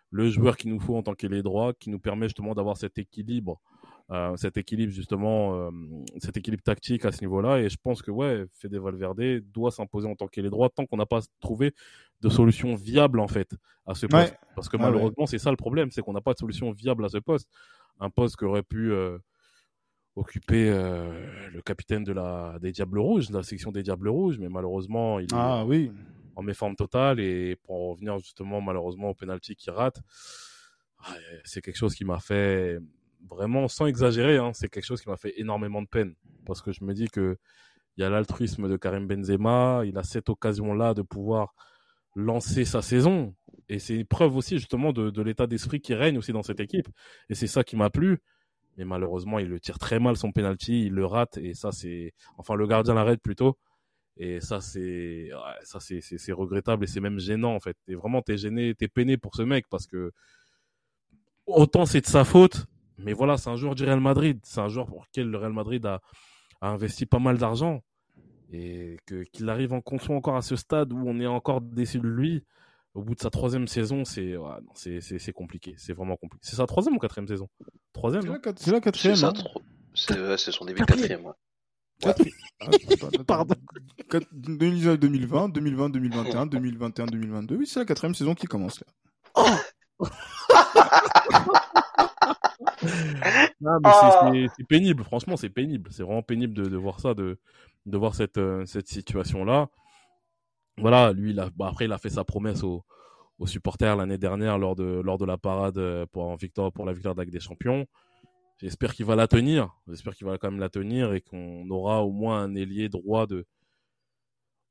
[0.09, 2.97] le joueur qu'il nous faut en tant qu'ailier droit, qui nous permet justement d'avoir cet
[2.97, 3.59] équilibre,
[4.09, 5.69] euh, cet équilibre justement,
[6.19, 7.59] cet équilibre tactique à ce niveau-là.
[7.59, 10.97] Et je pense que ouais, Fede Valverde doit s'imposer en tant qu'ailier droit tant qu'on
[10.97, 11.73] n'a pas trouvé
[12.21, 13.53] de solution viable en fait
[13.85, 14.33] à ce poste.
[14.55, 17.09] Parce que malheureusement, c'est ça le problème, c'est qu'on n'a pas de solution viable à
[17.09, 17.49] ce poste
[17.99, 19.17] un poste qu'aurait pu euh,
[20.15, 24.39] occuper euh, le capitaine de la, des Diables Rouges, de la section des Diables Rouges,
[24.39, 25.91] mais malheureusement, il ah, est oui.
[26.35, 27.19] en méforme totale.
[27.19, 30.01] Et pour revenir justement, malheureusement, au penalty qui rate,
[31.45, 32.79] c'est quelque chose qui m'a fait
[33.29, 36.15] vraiment, sans exagérer, hein, c'est quelque chose qui m'a fait énormément de peine.
[36.45, 37.37] Parce que je me dis que
[37.97, 41.53] il y a l'altruisme de Karim Benzema, il a cette occasion-là de pouvoir
[42.15, 43.35] lancer sa saison.
[43.67, 46.87] Et c'est preuve aussi justement de, l'état d'esprit qui règne aussi dans cette équipe.
[47.29, 48.19] Et c'est ça qui m'a plu.
[48.77, 51.37] Mais malheureusement, il le tire très mal son penalty, il le rate.
[51.37, 53.57] Et ça, c'est, enfin, le gardien l'arrête plutôt.
[54.17, 55.29] Et ça, c'est,
[55.63, 57.77] ça, c'est, c'est, regrettable et c'est même gênant, en fait.
[57.87, 60.11] Et vraiment, t'es gêné, t'es peiné pour ce mec parce que
[61.45, 62.65] autant c'est de sa faute,
[62.97, 64.39] mais voilà, c'est un joueur du Real Madrid.
[64.43, 66.01] C'est un joueur pour lequel le Real Madrid a
[66.61, 67.81] investi pas mal d'argent
[68.51, 71.99] et que qu'il arrive en conscience encore à ce stade où on est encore déçu
[71.99, 72.43] de lui
[72.93, 76.55] au bout de sa troisième saison c'est ouais, c'est c'est compliqué c'est vraiment compliqué c'est
[76.55, 77.47] sa troisième ou quatrième saison?
[77.93, 79.15] Troisième c'est la, quatrième
[79.95, 81.33] c'est son début de quatrième ouais.
[83.27, 83.55] Pardon.
[84.31, 87.55] 2020, 2020, 2021, 2021, 2022.
[87.55, 88.87] Oui, c'est la quatrième saison qui commence là.
[89.35, 90.05] Oh
[94.57, 95.89] c'est pénible, franchement, c'est pénible.
[95.91, 97.39] C'est vraiment pénible de, de, voir ça, de,
[97.85, 99.69] de voir cette, euh, cette situation-là.
[100.77, 102.85] Voilà, lui, il a, bah, après, il a fait sa promesse aux,
[103.39, 106.93] aux supporters l'année dernière lors de, lors de la parade euh, pour, victoire, pour la
[106.93, 107.85] victoire de des Champions.
[108.57, 109.73] J'espère qu'il va la tenir.
[109.87, 113.25] J'espère qu'il va quand même la tenir et qu'on aura au moins un ailier droit
[113.25, 113.45] de,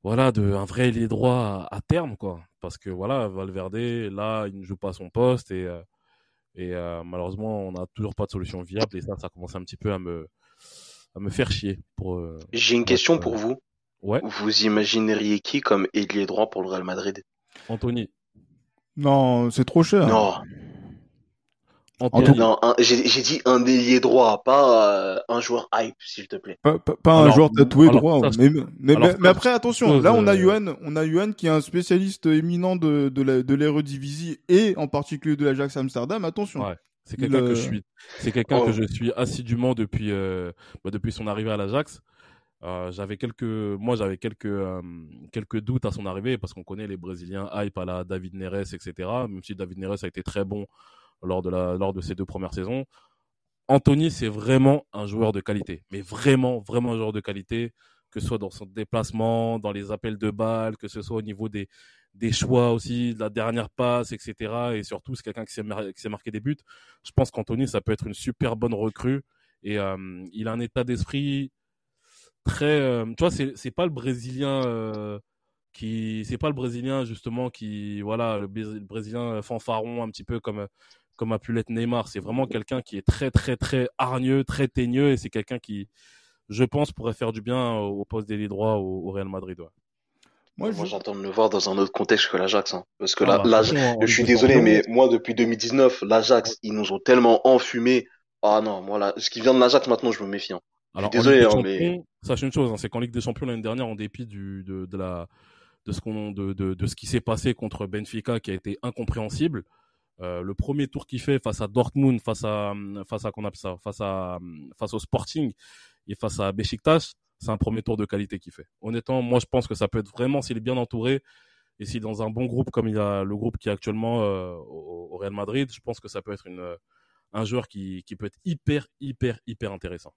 [0.03, 2.41] voilà, de, un vrai ailier droit à, terme, quoi.
[2.61, 5.81] Parce que voilà, Valverde, là, il ne joue pas son poste et, euh,
[6.55, 6.73] et
[7.05, 9.93] malheureusement, on n'a toujours pas de solution viable et ça, ça commence un petit peu
[9.93, 10.27] à me,
[11.15, 11.79] à me faire chier.
[11.95, 13.61] Pour, euh, J'ai une question pour vous.
[14.01, 14.21] Ouais.
[14.23, 17.23] Vous imagineriez qui comme ailier droit pour le Real Madrid?
[17.67, 18.09] Anthony.
[18.95, 20.07] Non, c'est trop cher.
[20.07, 20.35] Non.
[22.01, 26.57] Non, j'ai dit un ailier droit, pas euh, un joueur hype, s'il te plaît.
[26.61, 28.21] Pas, pas, un joueur tatoué droit.
[28.37, 31.61] mais, mais, mais, après, attention, là on a Yuan, on a Yuan qui est un
[31.61, 36.23] spécialiste éminent de, de l'Eredivisie et en particulier de l'Ajax Amsterdam.
[36.25, 36.61] Attention.
[36.61, 36.75] Ouais.
[37.09, 37.83] C'est quelqu'un que je suis,
[38.19, 38.71] c'est quelqu'un que oh.
[38.71, 40.51] je suis assidûment depuis euh,
[40.83, 42.01] bah, depuis son arrivée à l'Ajax.
[42.61, 44.81] Euh, j'avais quelques, moi j'avais quelques euh,
[45.31, 48.75] quelques doutes à son arrivée parce qu'on connaît les Brésiliens hype à la David Neres,
[48.75, 48.93] etc.
[49.27, 50.67] Même si David Neres a été très bon
[51.23, 52.85] lors de la lors de ses deux premières saisons.
[53.67, 57.73] Anthony, c'est vraiment un joueur de qualité, mais vraiment, vraiment un joueur de qualité,
[58.09, 61.21] que ce soit dans son déplacement, dans les appels de balles, que ce soit au
[61.21, 61.67] niveau des,
[62.15, 64.73] des choix aussi, de la dernière passe, etc.
[64.75, 66.57] Et surtout, c'est quelqu'un qui s'est marqué des buts.
[67.03, 69.21] Je pense qu'Anthony, ça peut être une super bonne recrue
[69.63, 71.51] Et il a un état d'esprit
[72.43, 73.03] très.
[73.17, 75.19] tu vois, c'est pas le Brésilien
[75.73, 80.67] qui c'est pas le Brésilien justement qui voilà le, Brésilien fanfaron un petit peu comme
[81.19, 82.07] comme a pu l'être Neymar.
[82.07, 85.89] C'est vraiment quelqu'un qui est très très très hargneux, très teigneux et c'est quelqu'un qui
[86.47, 89.59] je pense pourrait faire du bien au poste d'ailier droit au, Real Madrid.
[90.55, 92.73] Moi, j'entends le voir dans un autre contexte que l'Ajax.
[92.73, 92.85] Hein.
[92.99, 93.61] Parce que ah, là, bah,
[94.01, 98.07] je suis désolé, mais moi, depuis 2019, l'Ajax, ils nous ont tellement enfumé.
[98.41, 100.53] Ah non, moi, ce qui vient de l'Ajax, maintenant, je me méfie.
[100.53, 100.61] Hein.
[100.95, 102.01] Alors, désolé, hein, mais...
[102.23, 104.85] Sache une chose, hein, c'est qu'en Ligue des Champions l'année dernière, en dépit du, de,
[104.85, 105.27] de, la,
[105.85, 108.77] de ce qu'on, de, de, de, ce qui s'est passé contre Benfica, qui a été
[108.83, 109.63] incompréhensible,
[110.21, 112.73] euh, le premier tour qu'il fait face à Dortmund, face à,
[113.07, 114.39] face à, qu'on appelle ça, face à,
[114.77, 115.53] face au Sporting
[116.07, 118.65] et face à Besiktas, c'est un premier tour de qualité qu'il fait.
[118.81, 121.23] Honnêtement, moi, je pense que ça peut être vraiment, s'il est bien entouré
[121.79, 124.23] et s'il est dans un bon groupe comme il a le groupe qui est actuellement
[124.23, 126.75] euh, au, Real Madrid, je pense que ça peut être une,
[127.33, 130.13] un joueur qui, qui peut être hyper, hyper, hyper intéressant.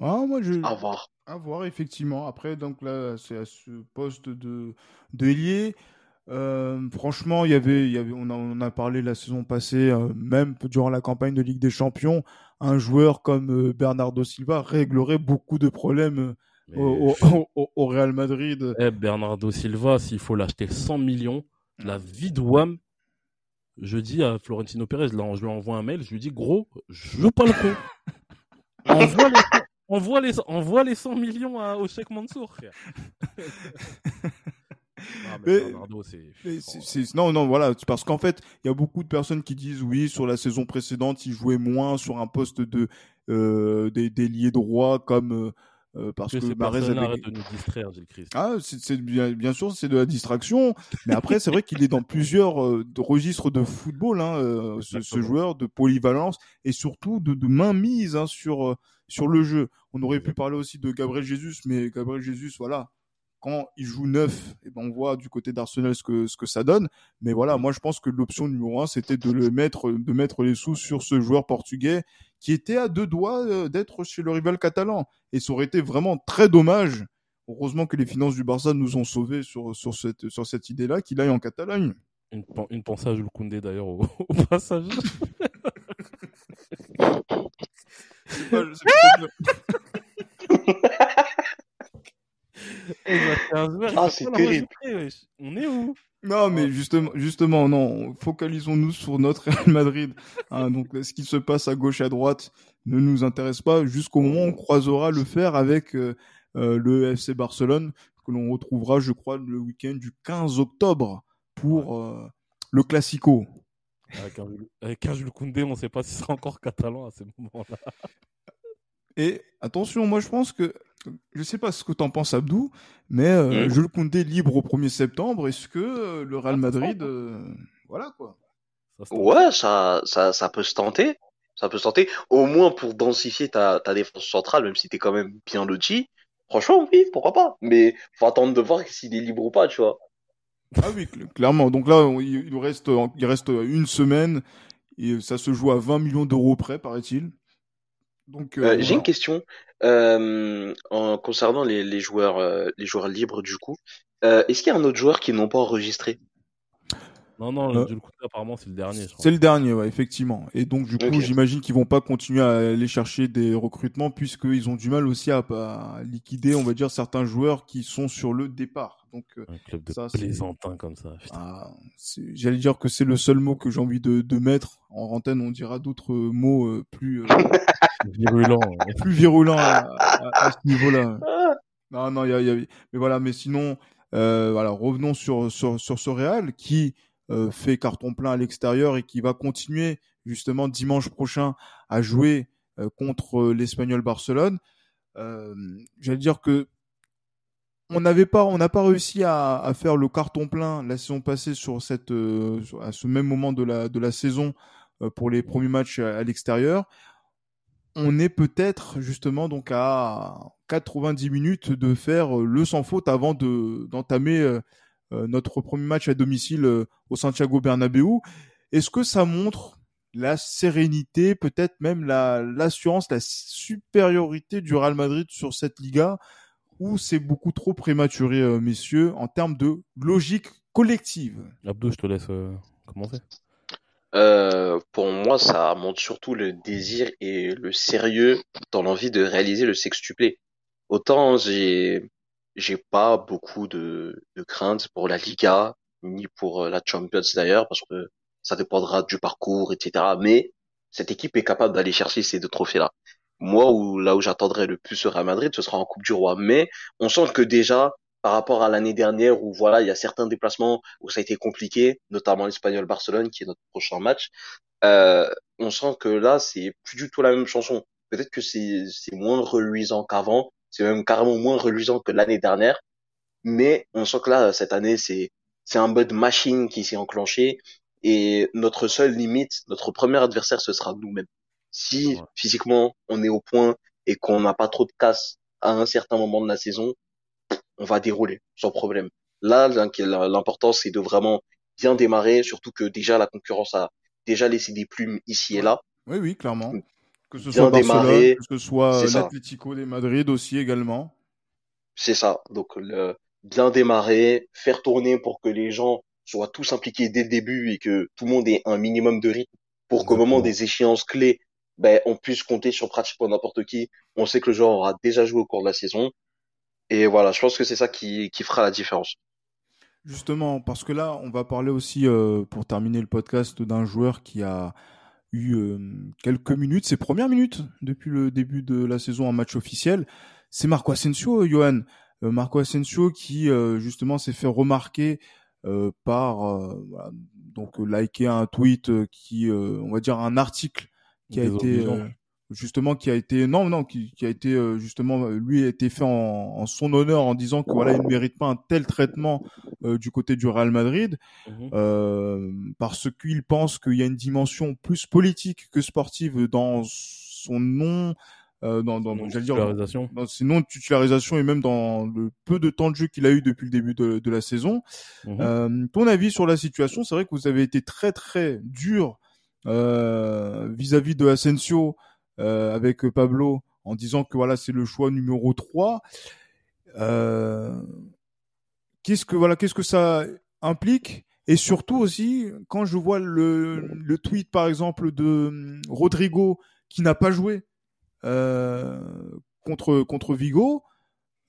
[0.00, 0.54] Ah, moi, je...
[0.64, 1.08] À voir.
[1.26, 2.26] À voir, effectivement.
[2.26, 4.74] Après, donc là, c'est à ce poste de,
[5.12, 5.26] de
[6.28, 9.44] euh, franchement, il y avait, il y avait, on a, on a parlé la saison
[9.44, 12.22] passée, euh, même durant la campagne de Ligue des Champions,
[12.60, 16.34] un joueur comme euh, Bernardo Silva réglerait beaucoup de problèmes
[16.76, 17.14] au,
[17.56, 18.74] au, Real Madrid.
[18.78, 21.44] Eh, Bernardo Silva, s'il faut l'acheter 100 millions,
[21.78, 22.78] la vie de Wam,
[23.80, 26.68] je dis à Florentino Pérez, là, je lui envoie un mail, je lui dis, gros,
[26.88, 27.76] je joue pas le coup.
[28.88, 29.40] envoie les,
[29.88, 32.56] envoie les, envoie les 100 millions à, au Cheikh Mansour,
[37.14, 40.08] non, non, voilà, parce qu'en fait, il y a beaucoup de personnes qui disent oui,
[40.08, 42.88] sur la saison précédente, il jouait moins sur un poste de
[43.30, 45.52] euh, des, droit comme euh,
[45.94, 47.18] euh, parce que, Marez avait...
[47.18, 47.90] de nous distraire,
[48.34, 50.74] Ah, c'est bien, bien sûr, c'est de la distraction,
[51.06, 55.20] mais après, c'est vrai qu'il est dans plusieurs euh, registres de football, hein, euh, ce,
[55.20, 58.76] joueur de polyvalence et surtout de, de mainmise hein, sur
[59.08, 59.68] sur le jeu.
[59.92, 62.88] On aurait pu parler aussi de Gabriel Jesus, mais Gabriel Jesus, voilà,
[63.42, 66.36] quand il joue neuf, et eh ben on voit du côté d'Arsenal ce que ce
[66.36, 66.88] que ça donne.
[67.20, 70.44] Mais voilà, moi je pense que l'option numéro un, c'était de le mettre, de mettre
[70.44, 72.04] les sous sur ce joueur portugais
[72.38, 75.08] qui était à deux doigts euh, d'être chez le rival catalan.
[75.32, 77.04] Et ça aurait été vraiment très dommage.
[77.48, 81.02] Heureusement que les finances du Barça nous ont sauvés sur sur cette sur cette idée-là
[81.02, 81.94] qu'il aille en Catalogne.
[82.30, 84.06] Une, une pensée à Jules Koundé d'ailleurs au,
[84.48, 84.86] passage.
[93.96, 94.68] ah, c'est terrible.
[95.38, 95.94] On est où?
[96.24, 98.14] Non, mais justement, justement, non.
[98.20, 100.14] Focalisons-nous sur notre Real Madrid.
[100.50, 102.52] Hein, donc, ce qui se passe à gauche, à droite,
[102.86, 106.16] ne nous intéresse pas jusqu'au moment où on croisera le fer avec euh,
[106.56, 107.92] euh, le FC Barcelone,
[108.24, 111.24] que l'on retrouvera, je crois, le week-end du 15 octobre
[111.56, 112.28] pour euh,
[112.70, 113.46] le Classico.
[114.82, 117.24] Avec un, Jules Koundé, on ne sait pas si ce sera encore catalan à ce
[117.38, 117.78] moment-là.
[119.16, 120.72] Et attention, moi je pense que
[121.32, 122.70] je sais pas ce que t'en penses Abdou,
[123.10, 125.48] mais euh, je le comptais libre au 1er septembre.
[125.48, 127.42] Est-ce que euh, le Real Madrid, euh,
[127.88, 128.36] voilà quoi
[129.10, 131.18] Ouais, ça, ça, ça peut se tenter.
[131.54, 132.08] Ça peut se tenter.
[132.30, 136.08] Au moins pour densifier ta, ta défense centrale, même si t'es quand même bien loti.
[136.48, 137.56] Franchement, oui, pourquoi pas.
[137.60, 139.98] Mais faut attendre de voir s'il est libre ou pas, tu vois.
[140.82, 141.70] Ah oui, clairement.
[141.70, 144.42] Donc là, il reste, il reste une semaine
[144.98, 147.32] et ça se joue à 20 millions d'euros près, paraît-il.
[148.28, 149.42] Donc, euh, j'ai une question
[149.82, 153.76] euh, en concernant les, les joueurs, euh, les joueurs libres du coup.
[154.22, 156.20] Est-ce qu'il y a un autre joueur qui n'ont pas enregistré?
[157.50, 159.06] Non, non, euh, apparemment, c'est le dernier.
[159.18, 160.46] C'est le dernier, ouais, effectivement.
[160.54, 164.68] Et donc, du coup, j'imagine qu'ils vont pas continuer à aller chercher des recrutements puisqu'ils
[164.68, 165.44] ont du mal aussi à,
[166.04, 169.08] liquider, on va dire, certains joueurs qui sont sur le départ.
[169.12, 171.14] Donc, un club de ça, plaisantin comme ça.
[171.32, 171.72] Ah,
[172.32, 174.78] J'allais dire que c'est le seul mot que j'ai envie de, de, mettre.
[174.88, 177.26] En antenne, on dira d'autres mots euh, plus euh,
[178.12, 178.60] virulents,
[179.00, 179.88] plus virulents à,
[180.32, 181.18] à, ce niveau-là.
[181.90, 183.18] Non, non, il y a, y a, mais voilà.
[183.18, 183.76] Mais sinon,
[184.12, 186.94] voilà, revenons sur sur sur ce Real qui
[187.32, 191.54] euh, fait carton plein à l'extérieur et qui va continuer justement dimanche prochain
[191.88, 192.46] à jouer
[192.78, 194.58] euh, contre euh, l'Espagnol Barcelone.
[195.16, 196.68] J'allais dire que
[197.88, 201.54] on n'avait pas, on n'a pas réussi à, faire le carton plein la saison passée
[201.54, 204.54] sur cette, à ce même moment de la de la saison
[205.14, 206.88] pour les premiers matchs à, l'extérieur.
[207.94, 213.86] On est peut-être justement donc à 90 minutes de faire le sans faute avant de
[213.90, 214.60] d'entamer
[215.28, 218.20] notre premier match à domicile euh, au Santiago Bernabéu.
[218.72, 219.78] Est-ce que ça montre
[220.14, 226.18] la sérénité, peut-être même la l'assurance, la supériorité du Real Madrid sur cette Liga,
[226.78, 231.38] ou c'est beaucoup trop prématuré, euh, messieurs, en termes de logique collective?
[231.66, 232.28] Abdou, je te laisse
[232.86, 233.18] commencer.
[234.14, 239.64] Euh, pour moi, ça montre surtout le désir et le sérieux dans l'envie de réaliser
[239.64, 240.38] le sextuplé.
[240.88, 242.10] Autant j'ai
[242.56, 247.80] j'ai pas beaucoup de, de craintes pour la Liga ni pour la Champions d'ailleurs parce
[247.88, 248.08] que
[248.42, 250.16] ça dépendra du parcours, etc.
[250.20, 250.52] Mais
[250.90, 252.90] cette équipe est capable d'aller chercher ces deux trophées-là.
[253.40, 256.12] Moi, où, là où j'attendrai le plus ce Real Madrid, ce sera en Coupe du
[256.12, 256.36] Roi.
[256.38, 256.68] Mais
[257.00, 257.92] on sent que déjà,
[258.22, 261.22] par rapport à l'année dernière, où voilà, il y a certains déplacements où ça a
[261.22, 264.28] été compliqué, notamment l'Espagnol Barcelone, qui est notre prochain match,
[264.84, 265.28] euh,
[265.58, 267.84] on sent que là, c'est plus du tout la même chanson.
[268.10, 272.80] Peut-être que c'est moins reluisant qu'avant, c'est même carrément moins reluisant que l'année dernière,
[273.44, 275.30] mais on sent que là, cette année, c'est
[275.64, 277.58] c'est un mode machine qui s'est enclenché
[278.02, 281.26] et notre seule limite, notre premier adversaire, ce sera nous-mêmes.
[281.70, 285.86] Si physiquement on est au point et qu'on n'a pas trop de casse à un
[285.86, 286.94] certain moment de la saison,
[287.78, 289.08] on va dérouler sans problème.
[289.40, 291.42] Là, l'important c'est de vraiment
[291.78, 293.90] bien démarrer, surtout que déjà la concurrence a
[294.26, 295.80] déjà laissé des plumes ici et là.
[296.06, 296.72] Oui, oui, clairement.
[297.32, 301.16] Que ce soit que ce soit l'Atlético de Madrid aussi également.
[301.94, 302.42] C'est ça.
[302.50, 307.30] Donc le, bien démarrer, faire tourner pour que les gens soient tous impliqués dès le
[307.30, 309.56] début et que tout le monde ait un minimum de rythme
[309.88, 311.40] pour qu'au moment des échéances clés,
[311.78, 313.88] ben, on puisse compter sur pratiquement n'importe qui.
[314.14, 316.10] On sait que le joueur aura déjà joué au cours de la saison.
[316.90, 319.14] Et voilà, je pense que c'est ça qui, qui fera la différence.
[320.04, 324.22] Justement, parce que là, on va parler aussi, euh, pour terminer le podcast, d'un joueur
[324.22, 324.74] qui a
[325.32, 325.78] eu euh,
[326.22, 330.06] quelques minutes, ses premières minutes depuis le début de la saison en match officiel.
[330.50, 331.80] C'est Marco Asensio, Johan.
[332.22, 335.20] Euh, Marco Asensio qui euh, justement s'est fait remarquer
[335.64, 336.76] euh, par
[337.34, 340.88] donc liker un tweet qui on va dire un article
[341.30, 341.84] qui a été
[342.52, 346.04] justement qui a été non non qui, qui a été justement lui a été fait
[346.04, 349.42] en, en, son honneur en disant que voilà il ne mérite pas un tel traitement
[349.82, 354.74] du côté du Real Madrid mmh euh, parce qu'il pense qu'il y a une dimension
[354.74, 358.14] plus politique que sportive dans son nom
[358.64, 360.08] euh, dans, dans, titularisation.
[360.12, 363.42] Dans, sinon titularisation et même dans le peu de temps de jeu qu'il a eu
[363.42, 364.82] depuis le début de, de la saison.
[365.26, 365.36] Mhm.
[365.40, 369.18] Euh, ton avis sur la situation C'est vrai que vous avez été très très dur
[369.66, 371.96] euh, vis-à-vis de Asensio
[372.38, 376.02] euh, avec Pablo en disant que voilà c'est le choix numéro 3.
[379.02, 380.24] qu'est-ce que voilà qu'est-ce que ça
[380.60, 381.26] implique?
[381.46, 387.30] Et surtout aussi quand je vois le, tweet par exemple de Rodrigo qui n'a pas
[387.30, 387.62] joué
[388.24, 389.00] euh,
[389.64, 390.84] contre contre Vigo,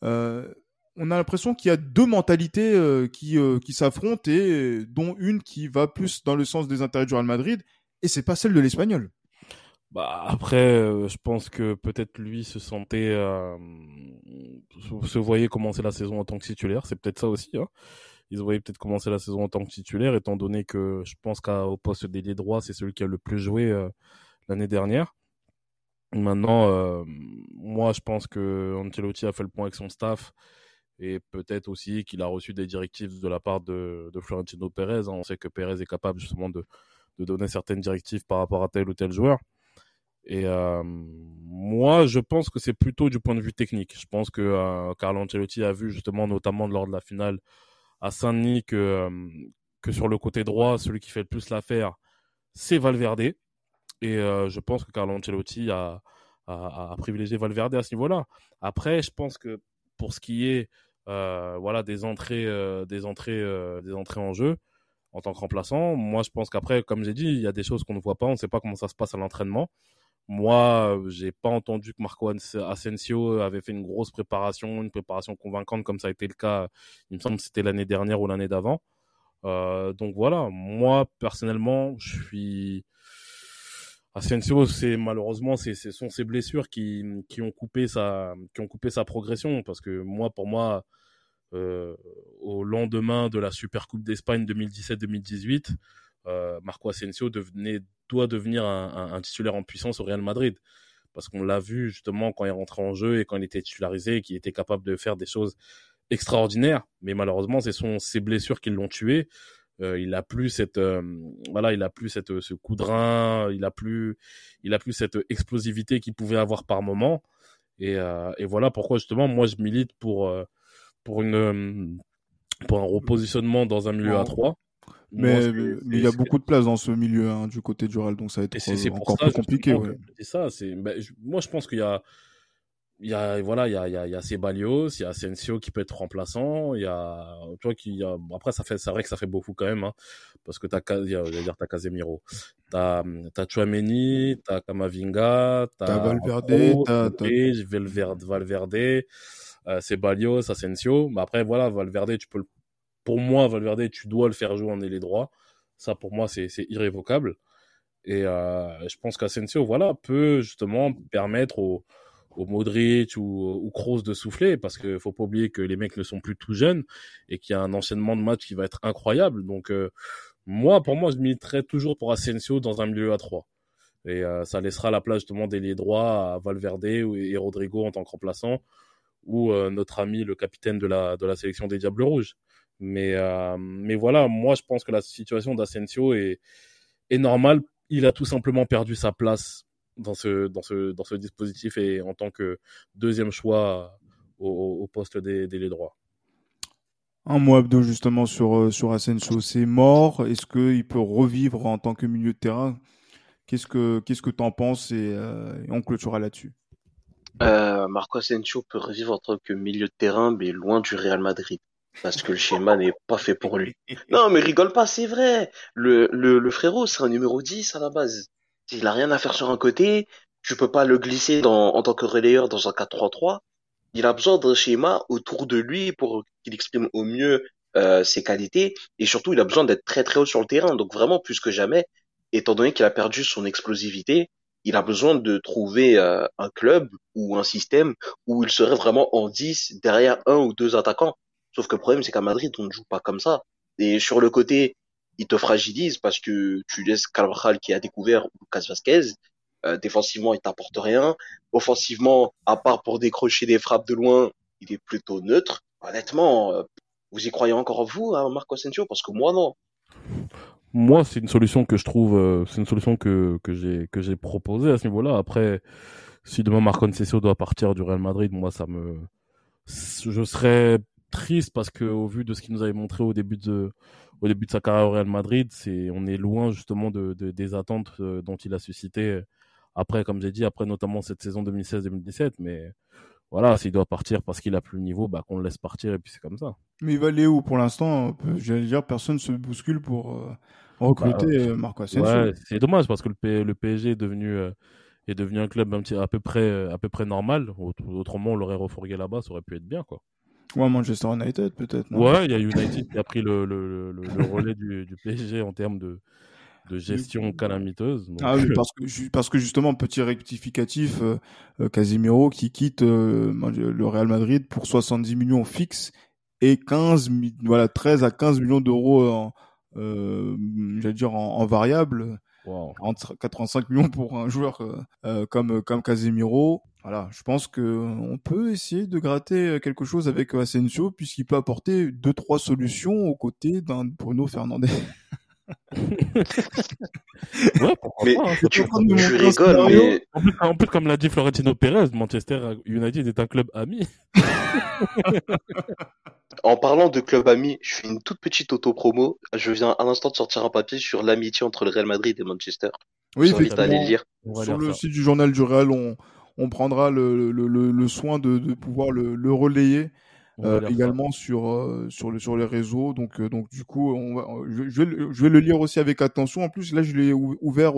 [0.04, 0.52] euh,
[0.96, 5.44] on a l'impression qu'il y a deux mentalités euh, qui qui s'affrontent et dont une
[5.44, 7.62] qui va plus dans le sens des intérêts du Real Madrid
[8.02, 9.12] et c'est pas celle de l'Espagnol.
[9.94, 13.58] Bah après, je pense que peut-être lui se sentait, euh,
[15.06, 16.86] se voyait commencer la saison en tant que titulaire.
[16.88, 17.52] C'est peut-être ça aussi.
[17.56, 17.68] Hein.
[18.32, 21.40] Ils voyaient peut-être commencer la saison en tant que titulaire, étant donné que je pense
[21.42, 23.72] qu'au poste d'ailier droit, c'est celui qui a le plus joué
[24.48, 25.14] l'année dernière.
[26.14, 27.04] Maintenant, euh,
[27.56, 30.32] moi, je pense que Ancelotti a fait le point avec son staff
[31.00, 35.08] et peut-être aussi qu'il a reçu des directives de la part de, de Florentino Pérez.
[35.08, 36.66] On sait que Pérez est capable justement de,
[37.18, 39.40] de, donner certaines directives par rapport à tel ou tel joueur.
[40.26, 43.98] Et euh, moi, je pense que c'est plutôt du point de vue technique.
[44.00, 47.40] Je pense que euh, Carlo Ancelotti a vu justement, notamment lors de la finale
[48.02, 49.30] à Saint-Denis, que, euh,
[49.82, 51.94] que sur le côté droit, celui qui fait le plus l'affaire,
[52.54, 53.34] c'est Valverde.
[54.02, 56.02] Et je pense que Carlo Ancelotti a,
[56.48, 58.26] a, privilégié Valverde à ce niveau-là.
[58.60, 59.62] Après, je pense que
[59.98, 60.70] pour ce qui est
[61.06, 62.46] voilà des entrées,
[62.86, 63.42] des entrées,
[63.82, 64.58] des entrées en jeu
[65.14, 67.64] en tant que remplaçant, moi je pense qu'après, comme j'ai dit, il y a des
[67.64, 69.70] choses qu'on ne voit pas, on ne sait pas comment ça se passe à l'entraînement.
[70.28, 75.84] Moi, j'ai pas entendu que Marco Asensio avait fait une grosse préparation, une préparation convaincante
[75.84, 76.70] comme ça a été le cas.
[77.10, 78.82] Il me semble que c'était l'année dernière ou l'année d'avant.
[79.46, 82.86] Euh, donc voilà, moi personnellement, je suis
[84.16, 88.68] Asensio, c'est malheureusement, c'est ce sont ses blessures qui, qui ont coupé sa qui ont
[88.68, 90.86] coupé sa progression parce que moi, pour moi,
[91.54, 91.96] euh,
[92.42, 95.76] au lendemain de la Super Coupe d'Espagne 2017-2018, euh,
[96.62, 100.58] Marco Asensio devenait doit devenir un, un, titulaire en puissance au Real Madrid
[101.14, 104.22] parce qu'on l'a vu justement quand il rentrait en jeu et quand il était titularisé,
[104.22, 105.56] qu'il était capable de faire des choses
[106.10, 106.84] extraordinaires.
[107.02, 109.30] Mais malheureusement, ce sont ses blessures qui l'ont tué.
[109.82, 111.02] Euh, il a plus cette euh,
[111.52, 114.18] voilà, il a plus cette ce coup de rein, il a plus
[114.64, 117.24] il a plus cette explosivité qu'il pouvait avoir par moment.
[117.80, 120.32] Et, euh, et voilà pourquoi justement moi je milite pour
[121.04, 122.00] pour une
[122.68, 124.56] pour un repositionnement dans un milieu à 3
[125.14, 125.50] mais,
[125.92, 128.32] il y a beaucoup de place dans ce milieu hein, du côté du Real, donc
[128.32, 129.78] ça va être encore plus compliqué.
[130.18, 130.50] C'est ça.
[130.50, 132.02] C'est, ben, moi, je pense qu'il y a
[133.00, 135.60] il y a voilà il y a il y a, Ceballos il y a Asensio
[135.60, 138.78] qui peut être remplaçant il y a tu vois qu'il y a après ça fait
[138.78, 139.94] c'est vrai que ça fait beaucoup quand même hein,
[140.46, 142.22] parce que t'as il y a, dire t'as Casemiro
[142.72, 143.04] t'as
[143.34, 146.84] t'as Chouameni t'as Kamavinga t'as Valverde,
[147.18, 152.48] t'as- Valverde Valverde, euh, Ceballos Asensio mais après voilà Valverde tu peux le-
[153.04, 155.32] pour moi Valverde tu dois le faire jouer en ailier droit
[155.78, 157.36] ça pour moi c'est irrévocable
[158.06, 161.86] et euh, je pense qu'Asensio voilà peut justement permettre au
[162.36, 165.98] au Modric ou, ou Kroos de souffler parce que faut pas oublier que les mecs
[165.98, 166.84] ne sont plus tout jeunes
[167.30, 169.46] et qu'il y a un enchaînement de matchs qui va être incroyable.
[169.46, 169.92] Donc euh,
[170.46, 173.48] moi, pour moi, je militerais toujours pour Asensio dans un milieu à 3.
[174.06, 178.04] Et euh, ça laissera la place justement d'ailier droit à Valverde et Rodrigo en tant
[178.04, 178.62] que remplaçant
[179.26, 182.36] ou euh, notre ami le capitaine de la de la sélection des Diables Rouges.
[182.84, 186.42] Mais euh, mais voilà, moi je pense que la situation d'Asensio est
[187.10, 187.62] est normale.
[187.90, 189.66] Il a tout simplement perdu sa place
[189.96, 192.60] dans ce dans ce dans ce dispositif et en tant que
[192.96, 193.98] deuxième choix
[194.38, 195.96] au, au poste des des droits.
[197.26, 200.28] Un mot Abdo justement sur euh, sur Asensio, c'est mort.
[200.28, 202.78] Est-ce qu'il peut revivre en tant que milieu de terrain?
[203.48, 206.52] Qu'est-ce que qu'est-ce que t'en penses et, euh, et on clôturera là-dessus.
[207.42, 211.22] Euh, Marco Asensio peut revivre en tant que milieu de terrain, mais loin du Real
[211.22, 211.60] Madrid.
[212.02, 213.74] Parce que le schéma n'est pas fait pour lui.
[214.10, 215.52] Non, mais rigole pas, c'est vrai.
[215.74, 218.28] Le, le, le frérot, c'est un numéro 10 à la base.
[218.72, 220.08] Il a rien à faire sur un côté.
[220.42, 223.40] Tu peux pas le glisser dans, en tant que relayeur dans un 4-3-3.
[223.94, 227.46] Il a besoin d'un schéma autour de lui pour qu'il exprime au mieux
[227.78, 228.74] euh, ses qualités.
[229.00, 230.76] Et surtout, il a besoin d'être très très haut sur le terrain.
[230.76, 231.86] Donc vraiment, plus que jamais,
[232.32, 234.30] étant donné qu'il a perdu son explosivité,
[234.66, 237.94] il a besoin de trouver euh, un club ou un système
[238.28, 241.16] où il serait vraiment en 10 derrière un ou deux attaquants.
[241.56, 243.44] Sauf que le problème, c'est qu'à Madrid, on ne joue pas comme ça.
[243.78, 244.76] Et sur le côté,
[245.18, 249.14] il te fragilise parce que tu laisses Carvajal qui a découvert Lucas Vasquez.
[249.66, 251.16] Euh, défensivement, il t'apporte rien.
[251.52, 254.32] Offensivement, à part pour décrocher des frappes de loin,
[254.62, 255.62] il est plutôt neutre.
[255.82, 256.64] Honnêtement, euh,
[257.12, 258.86] vous y croyez encore vous, hein, Marco Asensio?
[258.86, 259.56] Parce que moi, non.
[260.74, 264.02] Moi, c'est une solution que je trouve, euh, c'est une solution que que j'ai que
[264.02, 265.18] j'ai proposée à ce niveau-là.
[265.18, 265.62] Après,
[266.24, 269.00] si demain Marco Asensio doit partir du Real Madrid, moi ça me,
[269.68, 270.80] je serais
[271.14, 273.72] triste parce que au vu de ce qu'il nous avait montré au début de
[274.22, 277.32] au début de sa carrière au Real Madrid, c'est on est loin justement de, de
[277.32, 279.22] des attentes euh, dont il a suscité
[279.76, 282.34] après, comme j'ai dit, après notamment cette saison 2016-2017.
[282.40, 282.72] Mais
[283.32, 285.94] voilà, s'il doit partir parce qu'il a plus le niveau, bah qu'on le laisse partir
[285.94, 286.56] et puis c'est comme ça.
[286.82, 288.18] Mais il va aller où pour l'instant?
[288.38, 290.32] J'allais dire, personne se bouscule pour euh,
[290.80, 292.04] recruter bah, Marco Asensio.
[292.04, 294.52] Ouais, c'est dommage parce que le, P le PSG est devenu euh,
[295.08, 297.50] est devenu un club un petit, à peu près à peu près normal.
[297.58, 300.02] Autrement, on l'aurait refourgué là-bas, ça aurait pu être bien quoi.
[300.56, 301.92] Ouais, Manchester United peut-être.
[301.92, 304.96] Ouais, il y a United qui a pris le, le, le, le relais du, du,
[305.04, 306.00] PSG en termes de,
[306.70, 308.08] de gestion calamiteuse.
[308.08, 308.20] Donc...
[308.24, 313.88] Ah oui, parce que, parce que justement, petit rectificatif, euh, Casemiro qui quitte euh, le
[313.88, 315.92] Real Madrid pour 70 millions fixes
[316.42, 317.10] et 15,
[317.44, 319.34] voilà, 13 à 15 millions d'euros en,
[319.78, 320.36] euh,
[320.80, 322.20] j'allais dire en, en variable.
[322.46, 322.74] Wow.
[323.22, 324.60] 85 millions pour un joueur
[325.06, 326.62] euh, comme comme Casemiro.
[326.84, 331.38] Voilà, je pense que on peut essayer de gratter quelque chose avec Asensio puisqu'il peut
[331.38, 334.68] apporter deux trois solutions aux côtés d'un Bruno Fernandez.
[335.76, 335.86] ouais,
[337.82, 340.96] pourquoi mais pas, hein, tu, peut tu rigoles, mais en plus, en plus, comme l'a
[340.98, 343.88] dit Florentino Pérez, Manchester United est un club ami.
[346.42, 349.20] En parlant de club ami, je fais une toute petite auto-promo.
[349.34, 352.24] Je viens à l'instant de sortir un papier sur l'amitié entre le Real Madrid et
[352.24, 352.70] Manchester.
[353.16, 354.04] Oui, je vous invite à aller le lire.
[354.44, 355.96] Sur le site du journal du Real, on,
[356.38, 359.92] on prendra le, le, le, le soin de, de, pouvoir le, le relayer.
[360.40, 362.94] Euh, également sur euh, sur le sur les réseaux.
[362.94, 365.80] Donc euh, donc du coup on va, je, je, vais, je vais le lire aussi
[365.80, 366.42] avec attention.
[366.42, 367.74] En plus là je l'ai ouvert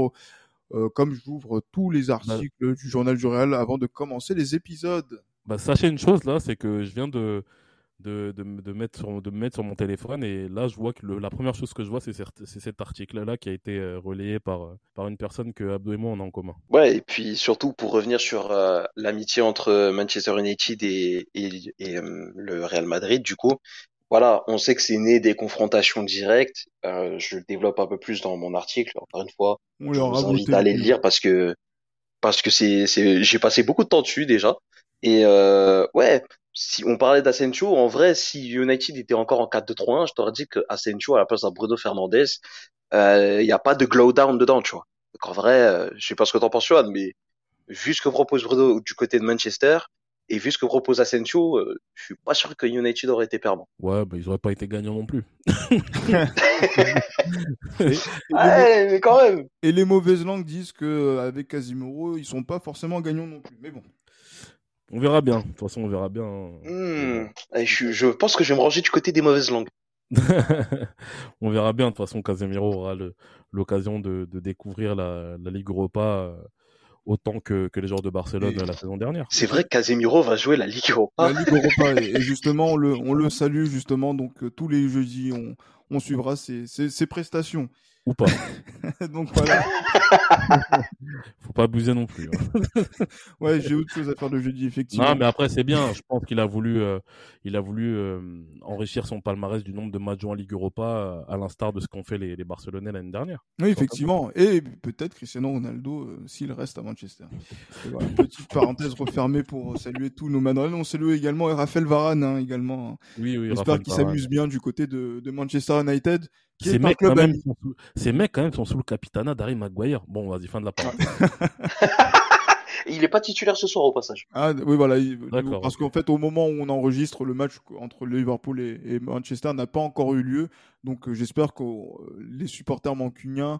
[0.71, 4.55] euh, comme j'ouvre tous les articles bah, du journal du Real avant de commencer les
[4.55, 5.21] épisodes.
[5.45, 7.43] Bah, sachez une chose là c'est que je viens de
[7.99, 10.93] de, de, de, mettre sur, de me mettre sur mon téléphone et là je vois
[10.93, 13.77] que le, la première chose que je vois c'est cet article là qui a été
[13.77, 16.55] euh, relayé par, par une personne que Abdo et moi on a en commun.
[16.69, 21.97] Ouais et puis surtout pour revenir sur euh, l'amitié entre Manchester United et, et, et
[21.97, 23.53] euh, le Real Madrid du coup
[24.09, 26.65] voilà on sait que c'est né des confrontations directes.
[26.85, 28.91] Euh, je le développe un peu plus dans mon article.
[28.97, 31.55] Encore une fois on je vous invite à aller le lire parce que
[32.21, 34.55] parce que c'est j'ai passé beaucoup de temps dessus déjà.
[35.01, 36.23] Et euh, ouais
[36.55, 40.47] si on parlait d'Asensio, en vrai, si United était encore en 4-2-3-1, je t'aurais dit
[40.47, 42.25] que Asensio à la place de Bruno Fernandez,
[42.93, 44.87] il euh, n'y a pas de glow down dedans, tu vois.
[45.13, 47.11] Donc en vrai, euh, je sais pas ce que t'en penses, Johan, mais
[47.67, 49.79] vu ce que propose Bruno du côté de Manchester
[50.29, 53.37] et vu ce que propose Asensio, euh, je suis pas sûr que United aurait été
[53.37, 53.67] perdant.
[53.81, 55.25] Ouais, bah ils auraient pas été gagnants non plus.
[57.79, 59.45] et, et ouais, mais quand même.
[59.61, 63.57] Et les mauvaises langues disent que avec Casimiro, ils sont pas forcément gagnants non plus.
[63.61, 63.83] Mais bon.
[64.95, 65.39] On verra bien.
[65.39, 66.23] De toute façon, on verra bien.
[66.63, 67.27] Hmm.
[67.53, 69.67] Je, je pense que je vais me ranger du côté des mauvaises langues.
[71.41, 71.87] on verra bien.
[71.87, 72.95] De toute façon, Casemiro aura
[73.51, 76.37] l'occasion de, de, découvrir la, la Ligue Europa euh,
[77.05, 79.25] autant que, que les joueurs de Barcelone la saison dernière.
[79.31, 81.29] C'est vrai que Casemiro va jouer la Ligue Europa.
[81.29, 84.13] La Ligue Europa, et, justement, on le, on le salue justement.
[84.13, 85.57] Donc euh, tous les jeudis, on,
[85.93, 87.67] on suivra ses, ses, ses prestations
[88.05, 88.25] ou pas.
[89.11, 89.63] Donc voilà.
[91.39, 92.29] Faut pas abuser non plus.
[92.29, 92.61] Hein.
[93.39, 95.09] ouais, j'ai autre chose à faire le jeudi effectivement.
[95.09, 95.91] Non, mais après c'est bien.
[95.93, 96.99] Je pense qu'il a voulu, euh,
[97.43, 98.19] il a voulu euh,
[98.61, 101.87] enrichir son palmarès du nombre de matchs en Ligue Europa, euh, à l'instar de ce
[101.87, 103.43] qu'ont fait les, les Barcelonais l'année dernière.
[103.59, 104.29] Oui, effectivement.
[104.35, 107.25] Et peut-être Cristiano Ronaldo s'il reste à Manchester.
[107.91, 110.75] Voilà, petite parenthèse refermée pour saluer tous nos Manuels.
[110.75, 112.99] On salue également Raphaël Varane, hein, également.
[113.19, 113.49] Oui, oui.
[113.49, 116.27] J'espère qu'il s'amuse bien du côté de, de Manchester United.
[116.61, 119.55] Ces mecs, quand même, sont sous, ces mecs, quand même, sont sous le capitanat d'Harry
[119.55, 120.03] Maguire.
[120.07, 120.95] Bon, vas-y, fin de la parole.
[122.87, 124.27] il est pas titulaire ce soir au passage.
[124.33, 124.95] Ah oui voilà,
[125.61, 129.67] parce qu'en fait au moment où on enregistre le match entre Liverpool et, Manchester n'a
[129.67, 130.49] pas encore eu lieu,
[130.83, 133.59] donc euh, j'espère que euh, les supporters mancuniens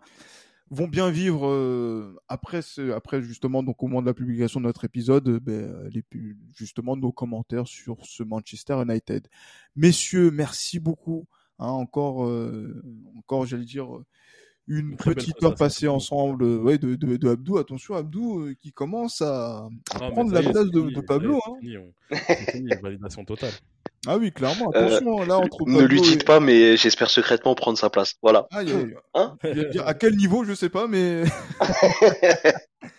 [0.72, 4.66] vont bien vivre euh, après ce, après justement donc au moment de la publication de
[4.66, 6.04] notre épisode ben, les,
[6.56, 9.28] justement nos commentaires sur ce Manchester United.
[9.76, 11.28] Messieurs, merci beaucoup
[11.60, 12.84] Hein, encore, euh,
[13.18, 13.88] encore, j'allais dire,
[14.68, 17.58] une petite heure passée ensemble euh, ouais, de, de, de, Abdou.
[17.58, 21.40] Attention, Abdou euh, qui commence à, à prendre la place de, de, Pablo.
[21.48, 21.60] Hein.
[22.82, 23.52] validation totale.
[24.08, 24.70] Ah oui, clairement.
[24.72, 28.16] Attention, là, entre Ne lui dites pas, mais j'espère secrètement prendre sa place.
[28.22, 28.48] Voilà.
[28.52, 28.62] Ah,
[29.14, 29.38] hein
[29.86, 31.24] à quel niveau, je sais pas, mais.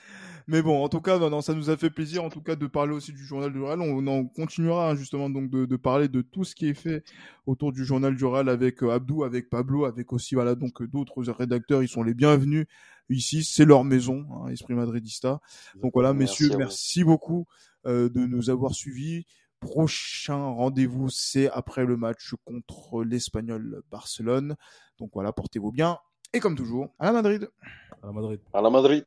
[0.48, 2.66] Mais bon, en tout cas, non, ça nous a fait plaisir, en tout cas, de
[2.68, 3.80] parler aussi du journal du Real.
[3.80, 7.02] On, en continuera hein, justement donc de, de, parler de tout ce qui est fait
[7.46, 11.24] autour du journal du Real avec euh, Abdou, avec Pablo, avec aussi voilà donc d'autres
[11.32, 11.82] rédacteurs.
[11.82, 12.66] Ils sont les bienvenus
[13.10, 13.42] ici.
[13.42, 15.40] C'est leur maison, hein, Esprit Madridista.
[15.82, 17.46] Donc voilà, messieurs, merci, beaucoup
[17.86, 19.26] euh, de nous avoir suivis.
[19.58, 24.54] Prochain rendez-vous, c'est après le match contre l'Espagnol Barcelone.
[24.98, 25.98] Donc voilà, portez-vous bien.
[26.32, 27.48] Et comme toujours, à la Madrid.
[28.00, 28.40] À la Madrid.
[28.52, 29.04] À la Madrid.